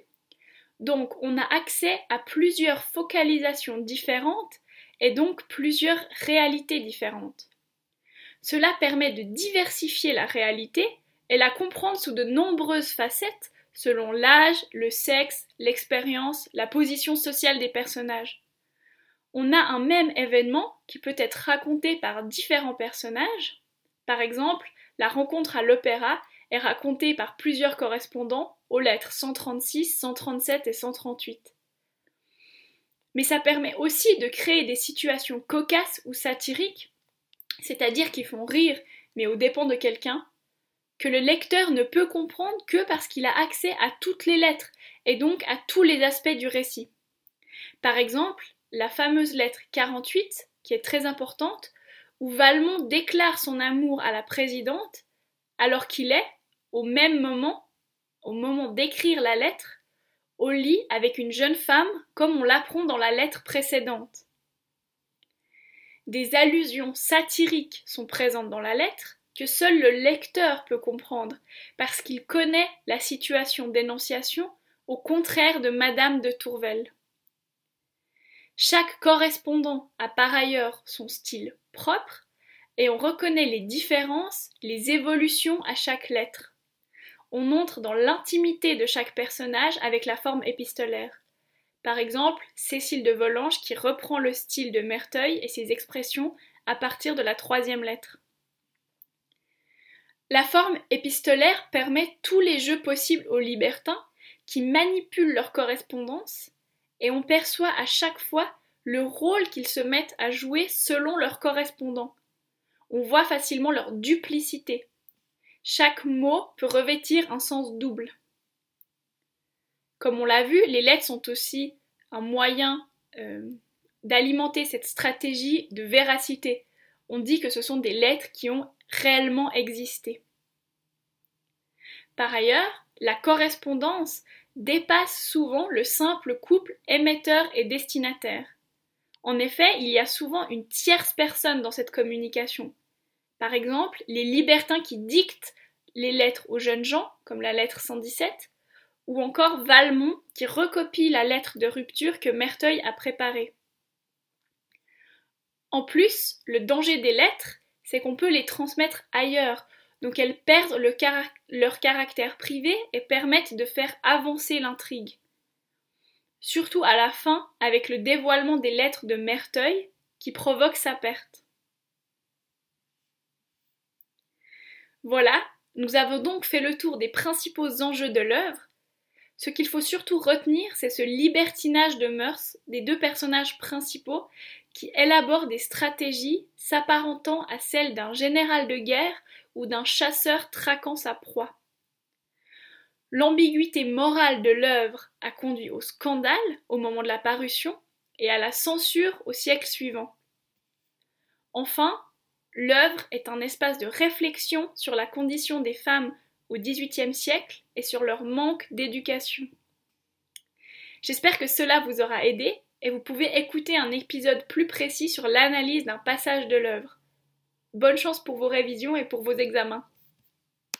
donc 0.79 1.15
on 1.23 1.39
a 1.39 1.55
accès 1.55 2.01
à 2.09 2.19
plusieurs 2.19 2.85
focalisations 2.85 3.79
différentes 3.79 4.61
et 5.01 5.13
donc 5.13 5.47
plusieurs 5.49 5.99
réalités 6.21 6.81
différentes. 6.81 7.49
Cela 8.43 8.75
permet 8.81 9.13
de 9.13 9.23
diversifier 9.23 10.13
la 10.13 10.27
réalité 10.27 10.87
et 11.31 11.39
la 11.39 11.51
comprendre 11.51 11.99
sous 11.99 12.13
de 12.13 12.25
nombreuses 12.25 12.91
facettes 12.91 13.51
selon 13.73 14.13
l'âge, 14.13 14.67
le 14.75 14.91
sexe, 14.91 15.47
l'expérience, 15.59 16.51
la 16.53 16.67
position 16.67 17.17
sociale 17.17 17.59
des 17.59 17.71
personnages. 17.71 18.43
On 19.33 19.55
a 19.55 19.59
un 19.59 19.79
même 19.79 20.13
événement 20.17 20.75
qui 20.87 20.99
peut 20.99 21.15
être 21.17 21.37
raconté 21.47 21.97
par 21.97 22.25
différents 22.25 22.75
personnages. 22.75 23.63
Par 24.05 24.21
exemple, 24.21 24.69
la 24.99 25.09
rencontre 25.09 25.57
à 25.57 25.63
l'opéra 25.63 26.21
est 26.51 26.59
racontée 26.59 27.15
par 27.15 27.37
plusieurs 27.37 27.79
correspondants 27.79 28.55
aux 28.69 28.81
lettres 28.81 29.13
136, 29.13 29.99
137 29.99 30.67
et 30.67 30.73
138 30.75 31.55
mais 33.15 33.25
ça 33.25 33.41
permet 33.41 33.75
aussi 33.77 34.19
de 34.19 34.29
créer 34.29 34.65
des 34.65 34.77
situations 34.77 35.41
cocasses 35.41 36.01
ou 36.05 36.13
satiriques, 36.13 36.93
c'est-à-dire 37.61 38.13
qui 38.13 38.25
font 38.25 38.45
rire, 38.45 38.79
mais 39.17 39.27
aux 39.27 39.37
dépens 39.37 39.67
de 39.67 39.75
quelqu'un, 39.75 40.25
que 41.01 41.09
le 41.09 41.19
lecteur 41.19 41.71
ne 41.71 41.83
peut 41.83 42.07
comprendre 42.07 42.65
que 42.67 42.85
parce 42.85 43.09
qu'il 43.09 43.25
a 43.25 43.37
accès 43.37 43.73
à 43.81 43.91
toutes 44.03 44.27
les 44.27 44.37
lettres, 44.37 44.71
et 45.07 45.17
donc 45.17 45.43
à 45.49 45.59
tous 45.67 45.83
les 45.83 46.05
aspects 46.05 46.29
du 46.29 46.47
récit. 46.47 46.91
Par 47.81 47.97
exemple, 47.97 48.45
la 48.71 48.91
fameuse 48.91 49.35
lettre 49.35 49.61
48, 49.73 50.49
qui 50.63 50.75
est 50.75 50.85
très 50.85 51.07
importante, 51.07 51.73
où 52.21 52.29
Valmont 52.29 52.81
déclare 52.81 53.39
son 53.39 53.61
amour 53.61 54.03
à 54.03 54.13
la 54.13 54.23
présidente, 54.23 55.05
alors 55.57 55.87
qu'il 55.87 56.13
est, 56.13 56.27
au 56.71 56.83
même 56.83 57.21
moment, 57.21 57.67
au 58.23 58.33
moment 58.33 58.69
d'écrire 58.69 59.23
la 59.23 59.37
lettre, 59.37 59.79
au 60.37 60.51
lit 60.51 60.85
avec 60.91 61.17
une 61.17 61.33
jeune 61.33 61.55
femme 61.55 61.89
comme 62.13 62.37
on 62.37 62.45
l'apprend 62.45 62.85
dans 62.85 62.99
la 62.99 63.11
lettre 63.11 63.43
précédente. 63.43 64.27
Des 66.07 66.35
allusions 66.35 66.95
satiriques 66.95 67.83
sont 67.87 68.07
présentes 68.07 68.51
dans 68.51 68.61
la 68.61 68.75
lettre 68.75 69.20
que 69.37 69.47
seul 69.47 69.79
le 69.79 69.91
lecteur 69.91 70.65
peut 70.65 70.79
comprendre 70.79 71.37
parce 71.77 72.03
qu'il 72.03 72.25
connaît 72.25 72.69
la 72.87 72.99
situation 72.99 73.69
d'énonciation 73.69 74.51
au 74.87 74.97
contraire 74.97 75.61
de 75.61 75.71
Madame 75.71 76.21
de 76.21 76.31
Tourvel. 76.31 76.93
Chaque 78.57 78.99
correspondant 79.01 79.91
a 79.99 80.09
par 80.09 80.35
ailleurs 80.35 80.83
son 80.85 81.09
style 81.09 81.57
propre 81.73 82.27
et 82.77 82.89
on 82.89 82.99
reconnaît 82.99 83.47
les 83.47 83.61
différences, 83.61 84.51
les 84.63 84.91
évolutions 84.91 85.63
à 85.63 85.75
chaque 85.75 86.09
lettre 86.09 86.55
on 87.33 87.53
entre 87.53 87.81
dans 87.81 87.93
l'intimité 87.93 88.77
de 88.77 88.87
chaque 88.87 89.15
personnage 89.15 89.79
avec 89.83 90.05
la 90.05 90.17
forme 90.17 90.43
épistolaire. 90.45 91.23
Par 91.83 91.99
exemple, 91.99 92.45
Cécile 92.57 93.03
de 93.03 93.13
Volanges 93.13 93.61
qui 93.61 93.75
reprend 93.75 94.19
le 94.19 94.33
style 94.33 94.73
de 94.73 94.81
Merteuil 94.81 95.39
et 95.43 95.49
ses 95.49 95.73
expressions 95.73 96.37
à 96.67 96.75
partir 96.75 97.15
de 97.15 97.23
la 97.23 97.35
troisième 97.35 97.85
lettre. 97.85 98.20
La 100.31 100.45
forme 100.45 100.79
épistolaire 100.91 101.69
permet 101.71 102.19
tous 102.23 102.41
les 102.41 102.59
jeux 102.59 102.81
possibles 102.83 103.27
aux 103.29 103.39
libertins 103.39 104.03
qui 104.47 104.63
manipulent 104.63 105.35
leur 105.35 105.53
correspondance 105.53 106.51
et 107.01 107.11
on 107.11 107.23
perçoit 107.23 107.73
à 107.77 107.87
chaque 107.87 108.21
fois 108.21 108.51
le 108.85 109.03
rôle 109.03 109.49
qu'ils 109.51 109.69
se 109.69 109.81
mettent 109.81 110.15
à 110.19 110.31
jouer 110.31 110.69
selon 110.69 111.17
leur 111.17 111.41
correspondant. 111.41 112.15
On 112.91 113.03
voit 113.03 113.25
facilement 113.25 113.71
leur 113.71 113.93
duplicité, 113.93 114.89
chaque 115.63 116.05
mot 116.05 116.47
peut 116.57 116.67
revêtir 116.67 117.31
un 117.31 117.39
sens 117.39 117.77
double. 117.77 118.11
Comme 119.99 120.19
on 120.19 120.25
l'a 120.25 120.45
vu, 120.45 120.61
les 120.67 120.81
lettres 120.81 121.05
sont 121.05 121.29
aussi 121.29 121.75
un 122.11 122.23
moyen 122.23 122.89
euh, 123.19 123.49
d'alimenter 124.03 124.65
cette 124.65 124.87
stratégie 124.87 125.69
de 125.71 125.83
véracité. 125.83 126.67
On 127.09 127.19
dit 127.19 127.41
que 127.41 127.51
ce 127.51 127.61
sont 127.61 127.77
des 127.77 127.93
lettres 127.93 128.33
qui 128.33 128.49
ont 128.49 128.71
réellement 128.91 129.53
existé. 129.53 130.23
Par 132.17 132.35
ailleurs, 132.35 132.87
la 133.01 133.15
correspondance 133.15 134.23
dépasse 134.57 135.27
souvent 135.27 135.69
le 135.69 135.85
simple 135.85 136.39
couple 136.39 136.79
émetteur 136.89 137.49
et 137.55 137.65
destinataire. 137.65 138.47
En 139.23 139.39
effet, 139.39 139.79
il 139.79 139.89
y 139.89 139.99
a 139.99 140.07
souvent 140.07 140.49
une 140.49 140.67
tierce 140.67 141.13
personne 141.13 141.63
dans 141.63 141.71
cette 141.71 141.91
communication. 141.91 142.75
Par 143.39 143.55
exemple, 143.55 144.03
les 144.09 144.25
libertins 144.25 144.81
qui 144.81 144.99
dictent 144.99 145.55
les 145.95 146.13
lettres 146.13 146.47
aux 146.49 146.59
jeunes 146.59 146.85
gens, 146.85 147.11
comme 147.25 147.43
la 147.43 147.53
lettre 147.53 147.81
117, 147.81 148.51
ou 149.07 149.21
encore 149.23 149.65
Valmont 149.65 150.21
qui 150.35 150.47
recopie 150.47 151.09
la 151.09 151.25
lettre 151.25 151.59
de 151.59 151.67
rupture 151.67 152.21
que 152.21 152.29
Merteuil 152.29 152.81
a 152.83 152.93
préparée. 152.93 153.55
En 155.71 155.85
plus, 155.85 156.41
le 156.47 156.61
danger 156.61 156.99
des 156.99 157.13
lettres, 157.13 157.60
c'est 157.91 158.01
qu'on 158.01 158.15
peut 158.15 158.31
les 158.31 158.45
transmettre 158.45 159.03
ailleurs, 159.11 159.67
donc 160.01 160.21
elles 160.21 160.39
perdent 160.39 160.81
leur 161.49 161.81
caractère 161.81 162.37
privé 162.37 162.73
et 162.93 163.01
permettent 163.01 163.57
de 163.57 163.65
faire 163.65 163.93
avancer 164.05 164.61
l'intrigue. 164.61 165.19
Surtout 166.39 166.85
à 166.85 166.95
la 166.95 167.11
fin, 167.11 167.51
avec 167.59 167.89
le 167.89 167.99
dévoilement 167.99 168.59
des 168.59 168.71
lettres 168.71 169.07
de 169.07 169.17
Merteuil, 169.17 169.91
qui 170.21 170.31
provoque 170.31 170.77
sa 170.77 170.95
perte. 170.95 171.45
Voilà, 175.03 175.43
nous 175.75 175.97
avons 175.97 176.21
donc 176.21 176.45
fait 176.45 176.61
le 176.61 176.79
tour 176.79 176.97
des 176.97 177.09
principaux 177.09 177.83
enjeux 177.83 178.11
de 178.11 178.21
l'œuvre. 178.21 178.70
Ce 179.41 179.49
qu'il 179.49 179.67
faut 179.67 179.81
surtout 179.81 180.19
retenir, 180.19 180.71
c'est 180.77 180.91
ce 180.91 181.01
libertinage 181.01 181.97
de 181.97 182.09
mœurs 182.09 182.59
des 182.67 182.83
deux 182.83 182.99
personnages 182.99 183.57
principaux 183.57 184.29
qui 184.75 184.93
élaborent 184.95 185.47
des 185.47 185.57
stratégies 185.57 186.47
s'apparentant 186.57 187.47
à 187.47 187.59
celles 187.59 187.95
d'un 187.95 188.13
général 188.13 188.69
de 188.69 188.77
guerre 188.77 189.17
ou 189.55 189.65
d'un 189.65 189.83
chasseur 189.85 190.51
traquant 190.51 190.95
sa 190.95 191.15
proie. 191.15 191.59
L'ambiguïté 193.11 193.87
morale 193.87 194.43
de 194.43 194.51
l'œuvre 194.51 195.09
a 195.23 195.31
conduit 195.31 195.71
au 195.71 195.81
scandale 195.81 196.37
au 196.69 196.77
moment 196.77 197.03
de 197.03 197.09
la 197.09 197.19
parution 197.19 197.75
et 198.19 198.29
à 198.29 198.37
la 198.37 198.53
censure 198.53 199.23
au 199.25 199.33
siècle 199.33 199.67
suivant. 199.67 200.15
Enfin, 201.55 201.99
L'œuvre 202.53 203.07
est 203.13 203.29
un 203.29 203.41
espace 203.41 203.79
de 203.79 203.87
réflexion 203.87 204.71
sur 204.75 204.97
la 204.97 205.07
condition 205.07 205.61
des 205.61 205.73
femmes 205.73 206.13
au 206.51 206.57
XVIIIe 206.57 207.15
siècle 207.15 207.63
et 207.77 207.83
sur 207.83 208.05
leur 208.05 208.23
manque 208.25 208.67
d'éducation. 208.71 209.47
J'espère 211.03 211.39
que 211.39 211.47
cela 211.47 211.81
vous 211.81 212.03
aura 212.03 212.27
aidé 212.27 212.55
et 212.83 212.91
vous 212.91 213.01
pouvez 213.01 213.39
écouter 213.39 213.77
un 213.77 213.91
épisode 213.91 214.47
plus 214.49 214.67
précis 214.67 215.09
sur 215.09 215.27
l'analyse 215.27 215.85
d'un 215.87 215.99
passage 215.99 216.49
de 216.49 216.57
l'œuvre. 216.57 216.99
Bonne 217.73 217.97
chance 217.97 218.23
pour 218.23 218.37
vos 218.37 218.49
révisions 218.49 218.97
et 218.97 219.05
pour 219.05 219.23
vos 219.23 219.33
examens. 219.33 219.87